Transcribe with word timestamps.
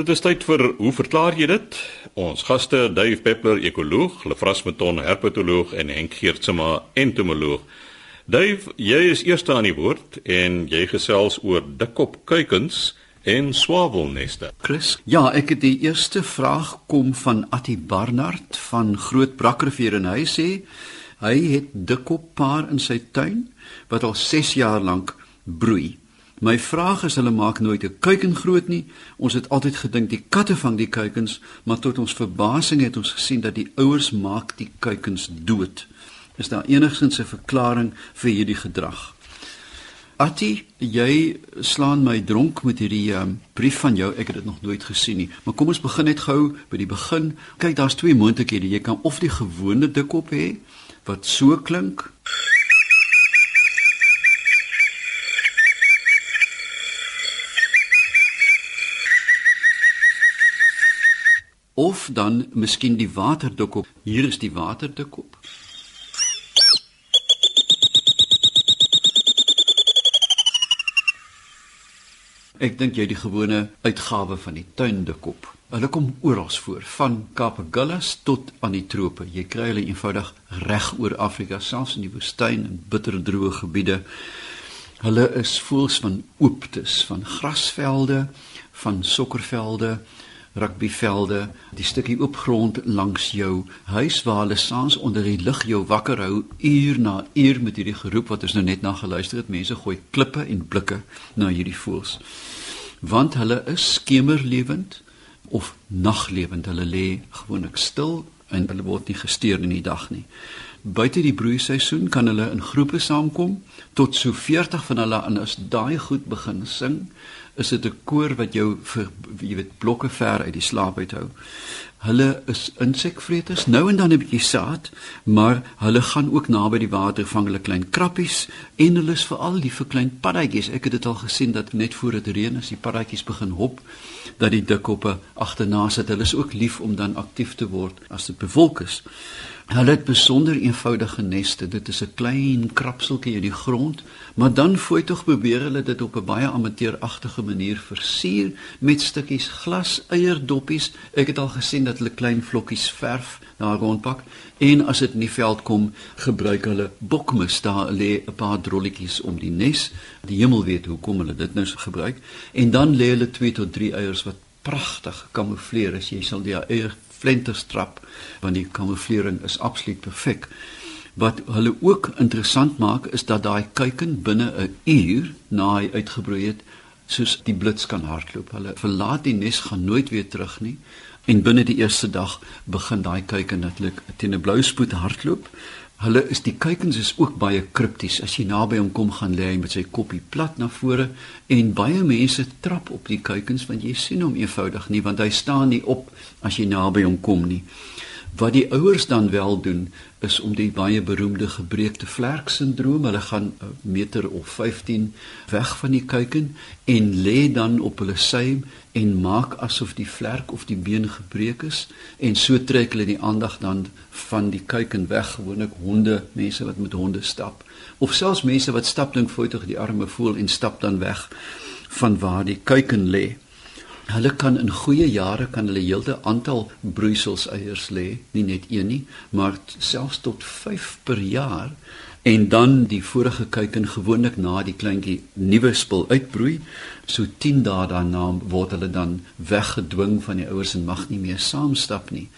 Dit 0.00 0.08
is 0.08 0.22
tyd 0.24 0.44
vir 0.48 0.62
hoe 0.78 0.90
verklaar 0.96 1.34
jy 1.36 1.44
dit? 1.50 1.74
Ons 2.16 2.46
gaste, 2.48 2.86
Dave 2.96 3.18
Peppler, 3.20 3.58
ekoloog, 3.68 4.22
Lefras 4.30 4.62
Meton, 4.64 4.96
herpetoloog 5.04 5.74
en 5.76 5.92
Henk 5.92 6.14
Geertsma, 6.16 6.86
entomoloog. 6.96 7.66
Dave, 8.24 8.72
jy 8.80 9.02
is 9.10 9.26
eerste 9.28 9.52
aan 9.52 9.68
die 9.68 9.74
woord 9.76 10.16
en 10.24 10.62
jy 10.72 10.86
gesels 10.88 11.36
oor 11.44 11.68
dikkop 11.82 12.16
kuikens 12.24 12.94
en 13.28 13.52
swawelneste. 13.52 14.54
Chris, 14.64 14.94
ja, 15.04 15.26
ek 15.36 15.52
het 15.52 15.64
die 15.66 15.76
eerste 15.84 16.24
vraag 16.24 16.78
kom 16.88 17.12
van 17.20 17.44
Attie 17.52 17.76
Barnard 17.76 18.56
van 18.70 18.96
Groot 18.96 19.36
Brakrivier 19.36 20.00
en 20.00 20.08
hy 20.14 20.24
sê 20.24 20.48
hy 21.20 21.36
het 21.58 21.76
dikkop 21.76 22.30
paar 22.40 22.72
in 22.72 22.80
sy 22.80 23.02
tuin 23.12 23.50
wat 23.92 24.08
al 24.08 24.16
6 24.16 24.56
jaar 24.64 24.80
lank 24.80 25.12
broei. 25.44 25.99
My 26.40 26.58
vraag 26.58 27.02
is 27.04 27.18
hulle 27.20 27.30
maak 27.30 27.58
nooit 27.60 27.82
'n 27.84 27.96
kuiken 27.98 28.34
groot 28.34 28.68
nie. 28.68 28.86
Ons 29.16 29.32
het 29.32 29.48
altyd 29.48 29.76
gedink 29.76 30.08
die 30.10 30.24
katte 30.28 30.56
vang 30.56 30.76
die 30.76 30.88
kuikens, 30.88 31.40
maar 31.62 31.78
tot 31.78 31.98
ons 31.98 32.12
verbasing 32.12 32.80
het 32.80 32.96
ons 32.96 33.12
gesien 33.12 33.40
dat 33.40 33.54
die 33.54 33.72
ouers 33.74 34.10
maak 34.10 34.56
die 34.56 34.70
kuikens 34.78 35.28
dood. 35.32 35.86
Is 36.36 36.48
daar 36.48 36.64
enigsins 36.64 37.18
'n 37.18 37.24
verklaring 37.24 37.92
vir 38.14 38.30
hierdie 38.30 38.54
gedrag? 38.54 39.14
Atti, 40.16 40.66
jy 40.78 41.40
slaan 41.60 42.02
my 42.02 42.20
dronk 42.20 42.62
met 42.62 42.78
hierdie 42.78 43.14
um, 43.14 43.40
brief 43.52 43.78
van 43.78 43.96
jou. 43.96 44.14
Ek 44.16 44.26
het 44.26 44.36
dit 44.36 44.44
nog 44.44 44.62
nooit 44.62 44.84
gesien 44.84 45.16
nie. 45.16 45.30
Maar 45.44 45.54
kom 45.54 45.68
ons 45.68 45.80
begin 45.80 46.04
net 46.04 46.20
gou 46.20 46.56
by 46.68 46.76
die 46.76 46.86
begin. 46.86 47.36
Kyk, 47.56 47.76
daar's 47.76 47.94
twee 47.94 48.14
moontlikhede. 48.14 48.68
Jy 48.68 48.80
kan 48.80 48.98
of 49.02 49.18
die 49.18 49.30
gewone 49.32 49.90
dikkop 49.90 50.30
hê 50.30 50.56
wat 51.04 51.26
so 51.26 51.56
klink. 51.56 52.12
Of 61.80 62.08
dan 62.12 62.46
miskien 62.52 62.96
die 63.00 63.08
waterdukop. 63.08 63.88
Hier 64.04 64.26
is 64.28 64.38
die 64.38 64.52
waterdukop. 64.52 65.38
Ek 72.60 72.76
dink 72.76 72.98
jy 73.00 73.06
die 73.08 73.16
gewone 73.16 73.70
uitgawe 73.86 74.36
van 74.36 74.60
die 74.60 74.66
tuindukop. 74.76 75.48
Hulle 75.70 75.88
kom 75.88 76.10
oral 76.26 76.50
voor, 76.50 76.84
van 76.98 77.16
Kapagullas 77.38 78.18
tot 78.28 78.52
aan 78.60 78.74
die 78.76 78.84
trope. 78.84 79.24
Jy 79.24 79.46
kry 79.48 79.70
hulle 79.70 79.86
eenvoudig 79.86 80.34
reg 80.66 80.92
oor 80.98 81.16
Afrika, 81.16 81.62
selfs 81.64 81.96
in 81.96 82.04
die 82.04 82.12
woestyn 82.12 82.66
en 82.66 82.80
bitterdroë 82.92 83.54
gebiede. 83.62 84.02
Hulle 85.00 85.30
is 85.40 85.54
voels 85.64 86.02
van 86.04 86.20
ooptes, 86.42 87.00
van 87.08 87.24
grasvelde, 87.24 88.26
van 88.82 89.00
sokkervelde, 89.06 90.00
rugbyvelde, 90.52 91.48
die 91.76 91.84
stukkie 91.84 92.18
oop 92.20 92.36
grond 92.36 92.80
langs 92.84 93.30
jou 93.36 93.64
huis 93.84 94.22
waar 94.26 94.42
hulle 94.42 94.56
saans 94.58 94.96
onder 94.96 95.22
die 95.22 95.38
lig 95.38 95.62
jou 95.66 95.84
wakker 95.86 96.18
hou 96.18 96.42
uur 96.58 96.98
na 96.98 97.14
uur 97.34 97.62
met 97.62 97.76
hierdie 97.78 97.94
geroep 97.94 98.32
wat 98.34 98.42
ons 98.42 98.56
nou 98.58 98.64
net 98.66 98.82
na 98.82 98.92
geluister 98.98 99.38
het. 99.42 99.52
Mense 99.52 99.76
gooi 99.78 100.00
klippe 100.10 100.42
en 100.42 100.66
blikke 100.66 101.02
na 101.34 101.52
hierdie 101.54 101.76
voëls. 101.76 102.18
Want 103.00 103.38
hulle 103.38 103.62
is 103.70 103.92
skemerlewend 103.94 105.02
of 105.48 105.74
naglewend. 105.86 106.66
Hulle 106.66 106.84
lê 106.86 107.06
gewoonlik 107.30 107.78
stil 107.78 108.24
en 108.50 108.66
hulle 108.66 108.82
word 108.82 109.08
nie 109.08 109.18
gesteer 109.18 109.62
in 109.62 109.72
die 109.74 109.84
dag 109.86 110.08
nie. 110.10 110.24
Buite 110.82 111.20
die 111.20 111.34
broeiseisoen 111.36 112.08
kan 112.08 112.26
hulle 112.26 112.46
in 112.50 112.62
groepe 112.64 112.98
saamkom 112.98 113.58
tot 113.94 114.16
so 114.16 114.32
40 114.32 114.84
van 114.88 115.02
hulle 115.02 115.18
en 115.28 115.36
as 115.38 115.58
daai 115.60 115.98
goed 116.00 116.24
begin 116.24 116.62
sing, 116.66 117.02
is 117.60 117.68
dit 117.68 117.84
'n 117.84 117.98
koor 118.04 118.34
wat 118.34 118.52
jou 118.52 118.78
vir 118.82 119.10
jy 119.40 119.54
weet 119.56 119.78
blokke 119.78 120.08
ver 120.08 120.42
uit 120.42 120.52
die 120.52 120.68
slaap 120.70 120.98
uithou. 120.98 121.28
Hulle 122.00 122.42
is 122.46 122.70
insekvreters, 122.80 123.66
nou 123.66 123.88
en 123.90 123.96
dan 123.96 124.12
'n 124.12 124.18
bietjie 124.18 124.40
saad, 124.40 124.90
maar 125.24 125.62
hulle 125.76 126.02
gaan 126.02 126.32
ook 126.32 126.48
naby 126.48 126.78
die 126.78 126.88
water 126.88 127.26
vang 127.26 127.44
hulle 127.46 127.60
klein 127.60 127.90
krappies 127.90 128.48
en 128.76 128.94
hulle 128.94 129.12
is 129.12 129.26
veral 129.26 129.54
lief 129.54 129.74
vir 129.74 129.86
klein 129.86 130.18
paddatjies. 130.20 130.68
Ek 130.68 130.84
het 130.84 130.92
dit 130.92 131.06
al 131.06 131.14
gesien 131.14 131.52
dat 131.52 131.72
net 131.72 131.94
voor 131.94 132.12
dit 132.12 132.26
reën 132.26 132.56
as 132.56 132.68
die 132.68 132.80
paddatjies 132.80 133.24
begin 133.24 133.50
hop, 133.50 133.80
dat 134.38 134.50
die 134.50 134.64
dikkoppe 134.64 135.18
agterna 135.34 135.88
sit. 135.88 136.08
Hulle 136.08 136.22
is 136.22 136.34
ook 136.34 136.52
lief 136.52 136.80
om 136.80 136.94
dan 136.96 137.16
aktief 137.16 137.54
te 137.54 137.68
word 137.68 138.00
as 138.08 138.26
dit 138.26 138.38
bewolk 138.38 138.80
is. 138.80 139.02
Hulle 139.70 139.90
het 139.90 140.04
besonder 140.04 140.56
eenvoudige 140.58 141.22
neste. 141.22 141.68
Dit 141.68 141.88
is 141.88 142.00
'n 142.02 142.14
klein 142.14 142.72
krapseltjie 142.72 143.34
in 143.34 143.40
die 143.40 143.52
grond, 143.52 144.02
maar 144.34 144.52
dan 144.52 144.76
fooi 144.76 145.04
tog 145.04 145.24
probeer 145.24 145.60
hulle 145.60 145.82
dit 145.82 146.02
op 146.02 146.16
'n 146.16 146.24
baie 146.24 146.46
amateuragtige 146.46 147.42
manier 147.42 147.76
versier 147.76 148.52
met 148.78 149.00
stukkies 149.00 149.46
glas, 149.48 150.02
eierdoppies. 150.08 150.90
Ek 151.14 151.26
het 151.26 151.38
al 151.38 151.48
gesien 151.48 151.84
dat 151.84 151.98
hulle 151.98 152.10
klein 152.10 152.42
vlokkies 152.42 152.90
verf 152.90 153.38
daar 153.56 153.78
rondpak 153.78 154.22
en 154.58 154.86
as 154.86 154.98
dit 154.98 155.12
in 155.12 155.20
die 155.20 155.30
veld 155.30 155.62
kom, 155.62 155.92
gebruik 156.16 156.64
hulle 156.64 156.90
bokmis. 156.98 157.60
Daar 157.60 157.92
lê 157.92 158.22
'n 158.26 158.34
paar 158.34 158.60
drolletjies 158.60 159.20
om 159.20 159.38
die 159.38 159.50
nes. 159.50 159.92
Die 160.26 160.38
hemel 160.38 160.64
weet 160.64 160.86
hoe 160.86 160.98
kom 160.98 161.18
hulle 161.18 161.34
dit 161.34 161.54
nou 161.54 161.66
gebruik. 161.66 162.16
En 162.52 162.70
dan 162.70 162.96
lê 162.96 163.04
hulle 163.04 163.30
2 163.30 163.52
tot 163.52 163.72
3 163.72 163.92
eiers 163.92 164.22
wat 164.22 164.36
pragtig 164.62 165.28
kamoufleer 165.30 165.94
is. 165.94 166.08
Jy 166.08 166.22
sal 166.22 166.42
die 166.42 166.54
eier 166.54 166.96
flenterstrap 167.20 168.00
want 168.40 168.56
die 168.58 168.68
kamouflering 168.78 169.42
is 169.44 169.58
absoluut 169.58 170.00
perfek. 170.00 170.48
Wat 171.20 171.42
hulle 171.52 171.74
ook 171.80 172.12
interessant 172.22 172.78
maak 172.78 173.06
is 173.16 173.24
dat 173.28 173.42
daai 173.42 173.66
kuiken 173.72 174.22
binne 174.22 174.52
'n 174.56 174.76
uur 174.84 175.32
na 175.48 175.74
hy 175.78 175.90
uitgebroei 175.92 176.46
het 176.46 176.62
soos 177.06 177.40
die 177.44 177.54
blits 177.54 177.86
kan 177.86 178.04
hardloop. 178.06 178.50
Hulle 178.54 178.72
verlaat 178.76 179.24
die 179.24 179.34
nes 179.34 179.60
gaan 179.66 179.84
nooit 179.84 180.08
weer 180.08 180.28
terug 180.28 180.60
nie 180.60 180.78
en 181.24 181.42
binne 181.42 181.64
die 181.64 181.76
eerste 181.76 182.10
dag 182.10 182.38
begin 182.64 183.02
daai 183.02 183.22
kuiken 183.22 183.60
natuurlik 183.60 184.00
teen 184.16 184.34
'n 184.34 184.40
blou 184.40 184.62
spoed 184.62 184.92
hardloop. 184.92 185.48
Hulle 186.00 186.22
is 186.32 186.40
die 186.40 186.54
kuikens 186.56 186.96
is 186.96 187.10
ook 187.18 187.34
baie 187.36 187.60
kripties. 187.76 188.22
As 188.24 188.38
jy 188.38 188.46
naby 188.48 188.78
hom 188.80 188.88
kom 188.96 189.10
gaan 189.12 189.34
lê 189.36 189.50
hy 189.50 189.58
met 189.60 189.74
sy 189.74 189.82
koppie 189.84 190.22
plat 190.32 190.56
na 190.56 190.70
vore 190.72 191.10
en 191.52 191.72
baie 191.76 192.00
mense 192.08 192.46
trap 192.64 192.88
op 192.94 193.10
die 193.12 193.18
kuikens 193.20 193.66
want 193.68 193.84
jy 193.84 193.92
sien 193.92 194.24
hom 194.24 194.38
eenvoudig 194.40 194.86
nie 194.88 195.02
want 195.04 195.20
hy 195.20 195.28
staan 195.28 195.74
nie 195.74 195.82
op 195.84 196.08
as 196.40 196.56
jy 196.56 196.64
naby 196.70 197.04
hom 197.04 197.18
kom 197.20 197.44
nie. 197.50 197.60
Wat 198.36 198.52
die 198.52 198.72
ouers 198.72 199.06
dan 199.06 199.30
wel 199.30 199.60
doen 199.60 199.92
is 200.18 200.40
om 200.40 200.54
die 200.54 200.70
baie 200.70 201.02
beroemde 201.02 201.48
gebreekte 201.48 202.06
vlerk 202.06 202.48
sindroom, 202.48 203.04
hulle 203.04 203.20
gaan 203.20 203.52
'n 203.58 203.76
meter 203.80 204.28
of 204.28 204.48
15 204.48 205.14
weg 205.50 205.76
van 205.78 205.90
die 205.90 206.04
kuiken 206.04 206.56
en 206.84 207.22
lê 207.22 207.52
dan 207.52 207.80
op 207.80 207.98
hulle 207.98 208.16
suim 208.16 208.64
en 208.92 209.20
maak 209.20 209.54
asof 209.54 209.94
die 209.94 210.08
vlerk 210.08 210.52
of 210.52 210.64
die 210.64 210.76
been 210.76 211.08
gebreek 211.08 211.62
is. 211.62 211.88
En 212.18 212.36
so 212.36 212.64
trek 212.64 212.92
hulle 212.92 213.06
die 213.06 213.20
aandag 213.20 213.58
dan 213.58 213.86
van 214.10 214.50
die 214.50 214.62
kuiken 214.66 215.06
weg 215.06 215.30
gewoonlik 215.30 215.72
honde 215.82 216.24
mense 216.32 216.64
wat 216.64 216.76
met 216.76 216.92
honde 216.92 217.22
stap. 217.22 217.64
Of 217.98 218.14
selfs 218.14 218.42
mense 218.42 218.72
wat 218.72 218.86
stap 218.86 219.14
dink 219.14 219.30
voetig 219.30 219.66
die 219.66 219.78
arme 219.78 220.06
voel 220.06 220.36
en 220.36 220.48
stap 220.48 220.80
dan 220.80 220.98
weg 220.98 221.28
van 221.88 222.18
waar 222.18 222.44
die 222.44 222.60
kuiken 222.62 223.10
lê 223.10 223.36
hulle 224.14 224.30
kan 224.42 224.58
in 224.58 224.70
goeie 224.82 225.06
jare 225.10 225.46
kan 225.54 225.66
hulle 225.70 225.82
heelde 225.84 226.18
aantal 226.22 226.70
broeisels 226.80 227.46
eiers 227.54 227.88
lê 227.96 228.06
nie 228.36 228.44
net 228.52 228.68
een 228.70 228.88
nie 228.92 229.00
maar 229.30 229.58
selfs 229.78 230.20
tot 230.26 230.44
5 230.44 230.98
per 231.04 231.18
jaar. 231.18 231.74
En 232.22 232.48
dan 232.52 232.84
die 232.84 233.02
vorige 233.04 233.46
kuiken 233.48 233.86
gewoonlik 233.88 234.36
na 234.36 234.62
die 234.62 234.76
kleintjie 234.76 235.22
nuwe 235.32 235.72
spul 235.74 236.04
uitbroei. 236.10 236.58
So 237.06 237.24
10 237.38 237.62
dae 237.64 237.86
daarna 237.88 238.26
word 238.54 238.74
hulle 238.76 238.90
dan 238.90 239.20
weggedwing 239.36 240.18
van 240.24 240.42
die 240.42 240.48
ouers 240.48 240.74
en 240.74 240.84
mag 240.84 241.08
nie 241.08 241.22
meer 241.22 241.40
saamstap 241.40 242.10
nie 242.10 242.28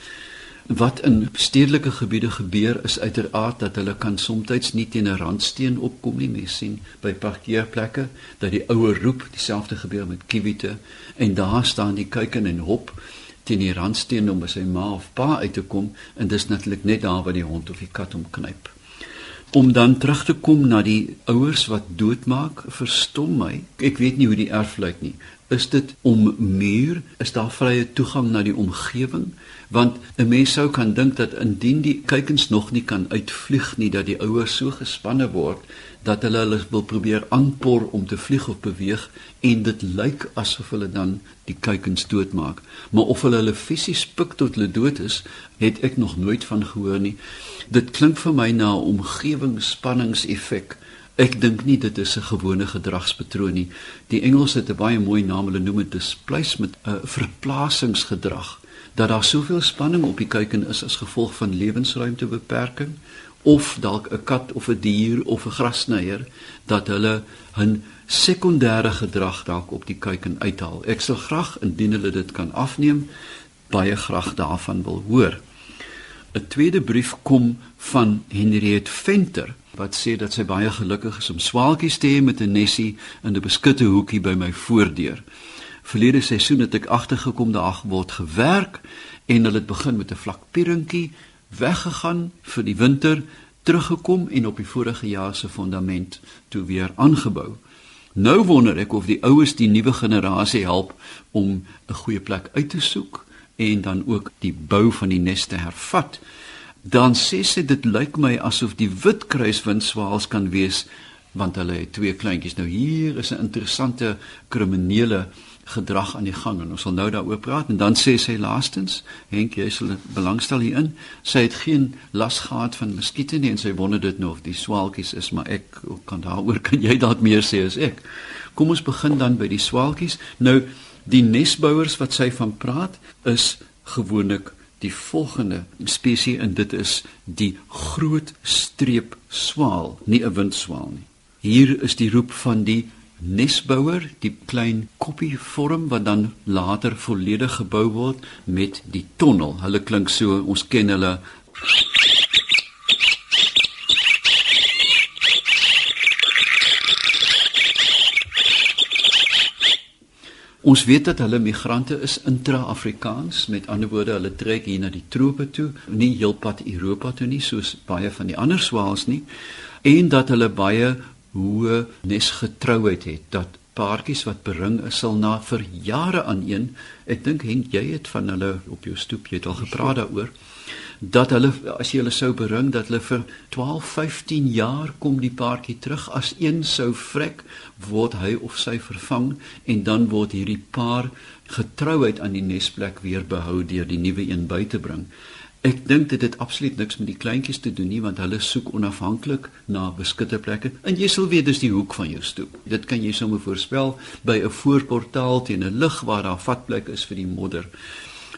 wat 0.67 1.01
in 1.01 1.29
stedelike 1.33 1.91
gebiede 1.91 2.31
gebeur 2.31 2.85
is 2.85 3.01
uiteraard 3.01 3.59
dat 3.59 3.77
hulle 3.77 3.97
kan 3.97 4.19
soms 4.19 4.73
nie 4.73 4.89
teen 4.89 5.09
'n 5.09 5.17
randsteen 5.17 5.79
opkom 5.79 6.17
nie. 6.17 6.29
Mens 6.29 6.57
sien 6.57 6.81
by 7.01 7.13
parkeerplekke 7.13 8.09
dat 8.39 8.51
die 8.51 8.69
ouer 8.69 9.03
roep 9.03 9.27
dieselfde 9.31 9.77
gebeur 9.77 10.07
met 10.07 10.27
kiwite 10.27 10.77
en 11.17 11.35
daar 11.35 11.67
staan 11.67 11.95
die 11.95 12.07
kuiken 12.07 12.47
en 12.47 12.59
hop 12.59 12.93
teen 13.43 13.59
die 13.59 13.73
randsteen 13.73 14.31
om 14.31 14.41
by 14.41 14.47
sy 14.47 14.61
ma 14.61 14.93
of 14.93 15.11
pa 15.13 15.39
uit 15.39 15.53
te 15.53 15.63
kom 15.63 15.93
en 16.15 16.29
dis 16.29 16.49
natuurlik 16.49 16.85
net 16.85 17.03
daar 17.03 17.23
waar 17.23 17.33
die 17.33 17.47
hond 17.47 17.71
of 17.71 17.79
die 17.79 17.91
kat 17.93 18.13
hom 18.13 18.27
knyp. 18.31 18.71
Om 19.53 19.73
dan 19.73 19.99
terug 19.99 20.25
te 20.25 20.35
kom 20.35 20.69
na 20.69 20.83
die 20.83 21.17
ouers 21.25 21.67
wat 21.67 21.83
doodmaak 22.01 22.63
verstom 22.69 23.37
my. 23.37 23.61
Ek 23.77 23.99
weet 23.99 24.17
nie 24.17 24.27
hoe 24.27 24.37
die 24.37 24.49
erf 24.51 24.79
lyk 24.81 25.03
nie. 25.05 25.15
Is 25.53 25.69
dit 25.69 25.95
om 26.01 26.35
muur? 26.39 27.03
Is 27.21 27.33
daar 27.33 27.51
vrye 27.53 27.85
toegang 27.93 28.31
na 28.33 28.43
die 28.43 28.57
omgewing 28.57 29.35
want 29.73 29.97
'n 30.17 30.29
mens 30.29 30.53
sou 30.53 30.71
kan 30.71 30.93
dink 30.95 31.17
dat 31.17 31.33
indien 31.35 31.81
die 31.81 32.03
kuikens 32.05 32.49
nog 32.49 32.71
nie 32.71 32.83
kan 32.85 33.07
uitvlieg 33.09 33.77
nie 33.77 33.91
dat 33.91 34.07
die 34.07 34.21
ouers 34.21 34.57
so 34.57 34.71
gespanne 34.71 35.31
word 35.31 35.59
dat 36.03 36.23
hulle 36.23 36.39
hulle 36.39 36.61
wil 36.71 36.83
probeer 36.83 37.25
aanpor 37.29 37.89
om 37.91 38.07
te 38.07 38.19
vlieg 38.19 38.49
of 38.49 38.61
beweeg 38.61 39.11
en 39.41 39.63
dit 39.63 39.83
lyk 39.83 40.29
asof 40.35 40.71
hulle 40.71 40.91
dan 40.91 41.21
die 41.45 41.57
kuikens 41.61 42.07
doodmaak 42.07 42.61
maar 42.91 43.05
of 43.05 43.23
hulle 43.23 43.37
hulle 43.37 43.55
fisies 43.55 44.07
pik 44.07 44.35
tot 44.35 44.55
hulle 44.55 44.71
dood 44.71 44.99
is 44.99 45.23
het 45.59 45.81
ek 45.81 45.97
nog 45.97 46.17
nooit 46.17 46.45
van 46.45 46.67
gehoor 46.67 47.01
nie 47.01 47.17
dit 47.69 47.91
klink 47.91 48.19
vir 48.19 48.35
my 48.35 48.51
na 48.51 48.75
'n 48.75 48.85
omgewingsspanningseffek 48.93 50.77
Ek 51.21 51.35
dink 51.41 51.65
nie 51.65 51.79
dit 51.79 51.99
is 51.99 52.17
'n 52.17 52.23
gewone 52.23 52.67
gedragspatroon 52.67 53.53
nie. 53.53 53.69
Die 54.09 54.23
Engels 54.23 54.55
het 54.55 54.71
'n 54.71 54.77
baie 54.77 54.99
mooi 54.99 55.23
naam, 55.23 55.47
hulle 55.47 55.59
noem 55.59 55.77
dit 55.77 55.93
displacement, 55.93 56.77
'n 56.87 57.01
verplasingsgedrag. 57.05 58.62
Dat 58.95 59.09
daar 59.09 59.25
soveel 59.25 59.61
spanning 59.61 60.05
op 60.05 60.17
die 60.17 60.27
kuiken 60.27 60.69
is 60.69 60.85
as 60.85 60.97
gevolg 60.97 61.35
van 61.35 61.57
lewensruimtebeperking 61.57 62.97
of 63.43 63.77
dalk 63.81 64.09
'n 64.13 64.25
kat 64.25 64.53
of 64.53 64.69
'n 64.69 64.79
dier 64.81 65.25
of 65.25 65.47
'n 65.47 65.51
grasnyer 65.51 66.27
dat 66.65 66.87
hulle 66.87 67.23
'n 67.59 67.83
sekondêre 68.07 68.91
gedrag 68.91 69.45
dalk 69.45 69.71
op 69.71 69.87
die 69.87 69.97
kuiken 69.97 70.37
uithaal. 70.39 70.83
Ek 70.85 71.01
sal 71.01 71.17
graag 71.17 71.59
indien 71.61 71.93
hulle 71.93 72.11
dit 72.11 72.33
kan 72.33 72.53
afneem, 72.53 73.09
baie 73.67 73.97
graag 73.97 74.35
daarvan 74.35 74.83
wil 74.83 75.05
hoor. 75.09 75.41
'n 76.33 76.47
Tweede 76.49 76.81
brief 76.81 77.17
kom 77.23 77.59
van 77.77 78.25
Henriette 78.29 78.91
Venter 78.91 79.55
wat 79.75 79.97
sê 79.97 80.17
dat 80.17 80.33
sy 80.33 80.45
baie 80.45 80.71
gelukkig 80.71 81.19
is 81.19 81.31
om 81.31 81.39
swaalkies 81.39 81.97
te 81.99 82.07
hê 82.07 82.23
met 82.23 82.41
'n 82.41 82.53
nessie 82.53 82.97
in 83.23 83.37
'n 83.37 83.41
beskutte 83.41 83.85
hoekie 83.85 84.21
by 84.21 84.35
my 84.35 84.53
voordeur. 84.53 85.23
Verlede 85.83 86.21
seisoen 86.21 86.61
het 86.65 86.75
ek 86.75 86.87
agtergekom 86.87 87.53
daar 87.53 87.81
word 87.85 88.13
gewerk 88.13 88.81
en 89.27 89.45
hulle 89.45 89.61
het 89.61 89.67
begin 89.67 89.97
met 89.97 90.11
'n 90.11 90.23
vlak 90.25 90.41
pierentjie 90.51 91.11
weggegaan 91.49 92.33
vir 92.43 92.65
die 92.65 92.77
winter, 92.77 93.23
teruggekom 93.63 94.29
en 94.29 94.47
op 94.47 94.57
die 94.57 94.67
vorige 94.67 95.09
jaar 95.09 95.35
se 95.35 95.49
fondament 95.49 96.21
toe 96.49 96.65
weer 96.65 96.93
aangebou. 96.95 97.57
Nou 98.13 98.45
wonder 98.45 98.79
ek 98.79 98.93
of 98.93 99.07
die 99.07 99.23
oues 99.23 99.57
die 99.57 99.69
nuwe 99.69 99.93
generasie 99.93 100.63
help 100.63 100.95
om 101.31 101.65
'n 101.89 101.95
goeie 101.95 102.21
plek 102.21 102.51
uit 102.53 102.69
te 102.69 102.81
soek 102.81 103.25
en 103.57 103.81
dan 103.81 104.03
ook 104.07 104.31
die 104.39 104.53
bou 104.53 104.93
van 104.93 105.09
die 105.09 105.21
nes 105.21 105.47
te 105.47 105.57
hervat 105.57 106.21
dan 106.83 107.15
sê 107.15 107.43
sy 107.47 107.63
dit 107.63 107.85
lyk 107.87 108.19
my 108.19 108.35
asof 108.43 108.75
die 108.79 108.91
witkruiswindswaals 108.91 110.27
kan 110.29 110.51
wees 110.51 110.85
want 111.39 111.57
hulle 111.57 111.79
het 111.79 111.95
twee 111.97 112.13
kleintjies. 112.19 112.59
Nou 112.59 112.67
hier 112.69 113.17
is 113.19 113.31
'n 113.33 113.41
interessante 113.41 114.17
kriminele 114.49 115.29
gedrag 115.65 116.17
aan 116.17 116.25
die 116.25 116.35
gang 116.35 116.61
en 116.61 116.71
ons 116.71 116.83
sal 116.83 116.93
nou 116.93 117.09
daaroor 117.11 117.39
praat 117.39 117.69
en 117.71 117.77
dan 117.77 117.95
sê 117.99 118.17
sy 118.19 118.37
laastens, 118.41 119.03
Henk, 119.31 119.57
jy 119.57 119.69
sal 119.71 119.95
belangstel 120.15 120.65
hierin. 120.65 120.93
Sy 121.23 121.47
het 121.47 121.55
geen 121.65 121.93
las 122.11 122.39
gehad 122.49 122.77
van 122.77 122.95
muskiete 122.97 123.39
nie 123.39 123.53
en 123.55 123.61
sy 123.61 123.75
wonder 123.79 124.01
dit 124.01 124.19
nou 124.19 124.33
of 124.35 124.43
die 124.43 124.57
swaalkies 124.57 125.15
is, 125.15 125.31
maar 125.31 125.49
ek 125.49 125.83
kan 126.11 126.25
daaroor 126.27 126.61
kan 126.61 126.83
jy 126.83 126.99
dalk 126.99 127.23
meer 127.23 127.45
sê 127.47 127.63
as 127.67 127.79
ek. 127.79 128.03
Kom 128.55 128.75
ons 128.75 128.83
begin 128.85 129.19
dan 129.19 129.39
by 129.41 129.49
die 129.49 129.63
swaalkies. 129.63 130.19
Nou 130.39 130.63
die 131.05 131.23
nesbouers 131.23 131.97
wat 131.99 132.15
sy 132.15 132.31
van 132.31 132.57
praat 132.59 132.99
is 133.27 133.57
gewoonlik 133.95 134.53
die 134.83 134.93
volgende 134.95 135.65
spesies 135.87 136.41
en 136.43 136.55
dit 136.59 136.73
is 136.75 137.03
die 137.25 137.55
groot 137.69 138.33
streep 138.43 139.17
swaal, 139.29 139.99
nie 140.05 140.23
'n 140.25 140.35
windswaal 140.35 140.91
nie. 140.91 141.07
Hier 141.41 141.83
is 141.83 141.97
die 141.97 142.11
roep 142.11 142.31
van 142.31 142.65
die 142.65 142.91
nesbouer, 143.23 144.09
die 144.19 144.35
klein 144.51 144.89
koppie 144.99 145.39
vorm 145.39 145.89
wat 145.89 146.05
dan 146.05 146.33
later 146.45 146.97
volledig 146.97 147.61
gebou 147.61 147.87
word 147.95 148.27
met 148.45 148.83
die 148.91 149.07
tonnel. 149.17 149.61
Hulle 149.63 149.83
klink 149.87 150.11
so, 150.11 150.41
ons 150.43 150.67
ken 150.67 150.91
hulle. 150.91 151.19
Ons 160.63 160.85
weet 160.87 161.09
dat 161.11 161.19
hulle 161.19 161.41
migrante 161.43 161.97
is 162.07 162.21
intra-Afrikaans, 162.27 163.47
met 163.51 163.67
ander 163.67 163.91
woorde, 163.91 164.15
hulle 164.15 164.31
trek 164.39 164.69
hier 164.71 164.85
na 164.85 164.93
die 164.95 165.03
trope 165.11 165.49
toe, 165.51 165.73
nie 165.91 166.13
heelpad 166.21 166.63
Europa 166.71 167.11
toe 167.19 167.27
nie 167.27 167.43
soos 167.43 167.75
baie 167.87 168.11
van 168.15 168.31
die 168.31 168.39
ander 168.39 168.63
swaals 168.63 169.09
nie, 169.11 169.25
en 169.83 170.13
dat 170.13 170.31
hulle 170.31 170.47
baie 170.55 170.95
hoë 171.35 171.83
nesgetrouheid 172.09 173.05
het, 173.09 173.27
dat 173.31 173.59
paartjies 173.77 174.27
wat 174.29 174.43
bering 174.45 174.81
is 174.87 174.99
sal 175.01 175.15
na 175.17 175.39
vir 175.41 175.65
jare 175.85 176.25
aan 176.29 176.43
een, 176.49 176.73
ek 177.09 177.25
dink 177.25 177.47
Henk, 177.49 177.73
jy 177.73 177.87
het 177.95 178.11
van 178.13 178.29
hulle 178.29 178.59
op 178.69 178.85
jou 178.89 178.97
stoep 178.97 179.31
jy 179.31 179.41
het 179.41 179.49
al 179.49 179.63
gepraat 179.65 180.03
daaroor 180.03 180.33
dat 181.03 181.33
hulle 181.35 181.51
as 181.83 181.91
jy 181.91 181.99
hulle 181.99 182.15
sou 182.15 182.31
bring 182.39 182.69
dat 182.75 182.87
hulle 182.87 183.01
vir 183.03 183.25
12, 183.51 183.89
15 183.99 184.47
jaar 184.55 184.93
kom 185.03 185.19
die 185.19 185.33
paartjie 185.35 185.75
terug 185.83 186.05
as 186.15 186.31
een 186.39 186.63
sou 186.63 186.93
vrek 186.95 187.43
word 187.89 188.15
hy 188.23 188.37
of 188.39 188.59
sy 188.65 188.77
vervang 188.79 189.33
en 189.67 189.83
dan 189.89 190.07
word 190.15 190.37
hierdie 190.39 190.61
paar 190.77 191.11
getrouheid 191.51 192.23
aan 192.23 192.39
die 192.39 192.45
nesplek 192.47 193.03
weer 193.03 193.27
behou 193.27 193.65
deur 193.67 193.89
die 193.89 193.99
nuwe 193.99 194.29
een 194.31 194.47
by 194.47 194.63
te 194.65 194.79
bring. 194.79 195.09
Ek 195.63 195.85
dink 195.87 196.09
dit 196.11 196.23
het 196.27 196.39
absoluut 196.43 196.77
niks 196.77 196.97
met 196.99 197.07
die 197.07 197.19
kleintjies 197.23 197.61
te 197.63 197.71
doen 197.71 197.87
nie 197.87 198.01
want 198.03 198.19
hulle 198.19 198.41
soek 198.43 198.73
onafhanklik 198.75 199.45
na 199.71 199.85
beskutte 199.95 200.41
plekke 200.43 200.73
en 200.83 200.97
jy 200.99 201.07
sal 201.13 201.29
weet 201.31 201.47
dis 201.47 201.61
die 201.63 201.71
hoek 201.71 201.95
van 201.95 202.09
jou 202.11 202.23
stoep. 202.27 202.57
Dit 202.67 202.89
kan 202.91 203.05
jy 203.05 203.13
sommer 203.15 203.39
voorspel 203.45 203.93
by 204.27 204.41
'n 204.43 204.51
voorportaal 204.51 205.43
teen 205.47 205.63
'n 205.63 205.79
lig 205.79 206.01
waar 206.01 206.23
daar 206.23 206.41
vatplek 206.47 206.89
is 206.89 207.05
vir 207.05 207.17
die 207.17 207.27
modder. 207.27 207.69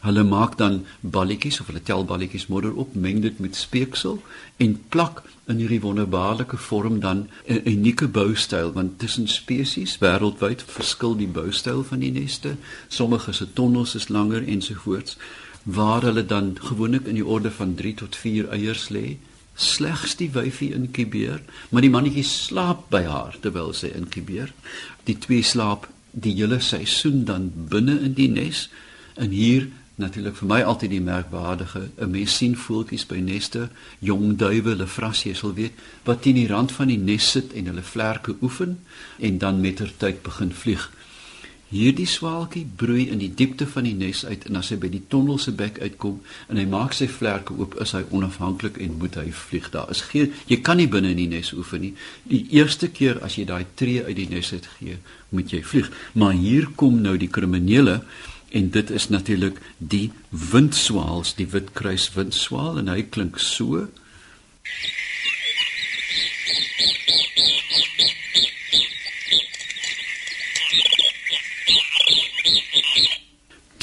Hulle 0.02 0.24
maak 0.24 0.58
dan 0.58 0.84
balletjies 1.00 1.60
of 1.60 1.66
hulle 1.66 1.82
tel 1.82 2.04
balletjies 2.04 2.46
modder 2.46 2.74
op, 2.74 2.94
meng 2.94 3.22
dit 3.22 3.38
met 3.38 3.56
speeksel 3.56 4.22
en 4.56 4.82
plak 4.88 5.22
in 5.46 5.56
hierdie 5.56 5.80
wonderbaarlike 5.80 6.56
vorm 6.56 7.00
dan 7.00 7.28
'n 7.48 7.62
unieke 7.64 8.08
boustyl 8.08 8.72
want 8.72 8.98
tussen 8.98 9.28
spesies 9.28 9.98
wêreldwyd 9.98 10.62
verskil 10.66 11.16
die 11.16 11.32
boustyl 11.38 11.84
van 11.84 11.98
die 11.98 12.12
neste. 12.12 12.56
Sommige 12.88 13.32
se 13.32 13.52
tonnels 13.52 13.94
is 13.94 14.08
langer 14.08 14.48
ensovoorts 14.48 15.16
waar 15.64 16.02
hulle 16.02 16.26
dan 16.26 16.56
gewoonlik 16.60 17.06
in 17.06 17.18
die 17.18 17.26
orde 17.26 17.50
van 17.50 17.74
3 17.74 17.94
tot 17.94 18.16
4 18.16 18.48
eiers 18.48 18.88
lê. 18.88 19.16
Slegs 19.54 20.16
die 20.16 20.30
wyfie 20.34 20.72
inkubeer, 20.74 21.42
maar 21.70 21.84
die 21.84 21.90
mannetjie 21.90 22.24
slaap 22.26 22.88
by 22.90 23.04
haar 23.06 23.36
terwyl 23.40 23.72
sy 23.72 23.92
inkubeer. 23.94 24.50
Die 25.06 25.18
twee 25.18 25.42
slaap 25.42 25.88
die 26.10 26.34
hele 26.34 26.60
seisoen 26.60 27.24
dan 27.24 27.50
binne 27.70 27.98
in 28.00 28.14
die 28.18 28.28
nes 28.28 28.68
en 29.14 29.30
hier 29.30 29.68
natuurlik 29.94 30.36
vir 30.40 30.48
my 30.50 30.60
altyd 30.66 30.90
die 30.90 31.02
merkwaardige 31.02 31.82
'n 32.02 32.10
mens 32.10 32.36
sien 32.36 32.56
voeltjies 32.56 33.06
by 33.06 33.18
neste 33.22 33.68
jong 33.98 34.36
duwe 34.38 34.70
hulle 34.74 34.86
vras 34.86 35.22
jy 35.22 35.34
sal 35.34 35.54
weet 35.54 35.72
wat 36.04 36.22
teen 36.22 36.34
die 36.34 36.48
rand 36.50 36.72
van 36.72 36.88
die 36.88 36.98
nes 36.98 37.30
sit 37.30 37.52
en 37.52 37.66
hulle 37.70 37.82
vlerke 37.82 38.34
oefen 38.42 38.78
en 39.18 39.38
dan 39.38 39.60
met 39.60 39.76
ter 39.76 39.92
tyd 39.96 40.22
begin 40.22 40.52
vlieg 40.52 40.90
hierdie 41.70 42.06
swaaltjie 42.06 42.64
broei 42.76 43.06
in 43.10 43.20
die 43.22 43.30
diepte 43.34 43.66
van 43.66 43.86
die 43.88 43.94
nes 43.98 44.24
uit 44.24 44.44
en 44.48 44.60
as 44.60 44.70
hy 44.72 44.78
by 44.82 44.90
die 44.92 45.02
tonnel 45.10 45.38
se 45.42 45.54
bek 45.56 45.80
uitkom 45.82 46.20
en 46.52 46.60
hy 46.60 46.66
maak 46.70 46.94
sy 46.96 47.08
vlerke 47.10 47.56
oop 47.56 47.76
is 47.82 47.94
hy 47.96 48.02
onafhanklik 48.14 48.78
en 48.84 48.98
moet 49.00 49.16
hy 49.20 49.30
vlieg. 49.34 49.70
Daar 49.74 49.90
is 49.90 50.04
geen 50.10 50.32
jy 50.50 50.60
kan 50.66 50.78
nie 50.80 50.90
binne 50.90 51.14
in 51.14 51.22
die 51.22 51.30
nes 51.32 51.54
oefen 51.56 51.84
nie. 51.86 51.94
Die 52.30 52.44
eerste 52.58 52.90
keer 52.92 53.22
as 53.24 53.38
jy 53.40 53.46
daai 53.48 53.64
tree 53.80 54.04
uit 54.04 54.16
die 54.20 54.28
nes 54.30 54.52
uit 54.52 54.68
gee 54.78 55.00
moet 55.34 55.50
jy 55.50 55.64
vlieg. 55.66 55.90
Maar 56.14 56.38
hier 56.38 56.70
kom 56.76 57.00
nou 57.02 57.16
die 57.18 57.32
kriminele 57.32 58.02
en 58.54 58.70
dit 58.70 58.90
is 58.94 59.08
natuurlik 59.10 59.58
die 59.78 60.12
windswaals, 60.30 61.34
die 61.34 61.48
witkruis 61.50 62.12
windswaal 62.14 62.78
en 62.78 62.92
hy 62.92 63.02
klink 63.10 63.40
so. 63.42 63.88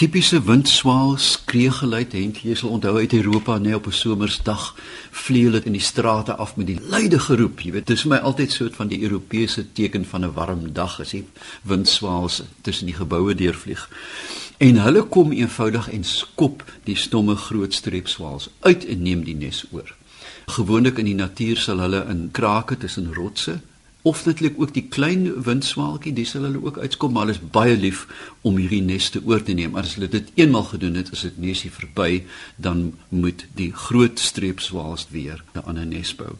Tipiese 0.01 0.39
windswaal 0.41 1.12
skree 1.22 1.70
geluid 1.70 2.15
het 2.17 2.39
jy 2.41 2.55
sal 2.58 2.72
onthou 2.74 2.96
uit 2.98 3.12
Europa 3.13 3.58
net 3.62 3.75
op 3.75 3.86
'n 3.86 3.93
somersdag 3.93 4.63
vlieg 5.12 5.51
dit 5.51 5.65
in 5.65 5.77
die 5.77 5.88
strate 5.89 6.36
af 6.36 6.55
met 6.55 6.67
die 6.67 6.79
luide 6.89 7.20
geroep 7.20 7.60
jy 7.62 7.72
weet 7.72 7.88
dit 7.88 7.98
is 7.98 8.01
vir 8.01 8.10
my 8.10 8.17
altyd 8.17 8.51
soort 8.51 8.75
van 8.75 8.88
die 8.88 9.01
Europese 9.01 9.72
teken 9.74 10.05
van 10.05 10.25
'n 10.25 10.34
warm 10.34 10.74
dag 10.74 11.00
as 11.00 11.10
die 11.10 11.25
windswaals 11.62 12.41
tussen 12.62 12.86
die 12.86 12.96
geboue 12.96 13.36
deurvlieg 13.36 13.89
En 14.58 14.75
hulle 14.77 15.01
kom 15.03 15.31
eenvoudig 15.31 15.89
en 15.89 16.03
skop 16.03 16.63
die 16.84 16.96
stomme 16.96 17.36
groot 17.36 17.74
streepswaals 17.74 18.50
uit 18.60 18.86
en 18.86 19.01
neem 19.01 19.24
die 19.24 19.36
nes 19.36 19.65
oor. 19.72 19.96
Gewoonlik 20.46 20.98
in 20.98 21.05
die 21.05 21.15
natuur 21.15 21.58
sal 21.58 21.79
hulle 21.79 22.05
in 22.10 22.29
krake 22.31 22.77
tussen 22.77 23.13
rotse 23.13 23.60
of 24.01 24.25
lyk 24.25 24.58
ook 24.58 24.74
die 24.74 24.88
klein 24.89 25.27
windswaaltjie, 25.46 26.13
dis 26.13 26.34
sal 26.34 26.48
hulle 26.48 26.63
ook 26.63 26.77
uitkom, 26.81 27.13
maar 27.13 27.27
hulle 27.27 27.38
is 27.38 27.51
baie 27.53 27.77
lief 27.77 28.08
om 28.41 28.58
hierdie 28.58 28.81
nes 28.81 29.10
te 29.13 29.22
oor 29.25 29.43
te 29.43 29.53
neem. 29.53 29.75
As 29.77 29.96
hulle 29.96 30.10
dit 30.10 30.31
eenmal 30.36 30.65
gedoen 30.72 30.98
het, 30.98 31.12
as 31.13 31.25
dit 31.27 31.38
nesie 31.38 31.72
verby, 31.72 32.24
dan 32.58 32.91
moet 33.10 33.46
die 33.55 33.72
groot 33.74 34.20
streepswaals 34.20 35.08
weer 35.12 35.43
'n 35.53 35.65
ander 35.65 35.86
nes 35.86 36.15
bou 36.15 36.36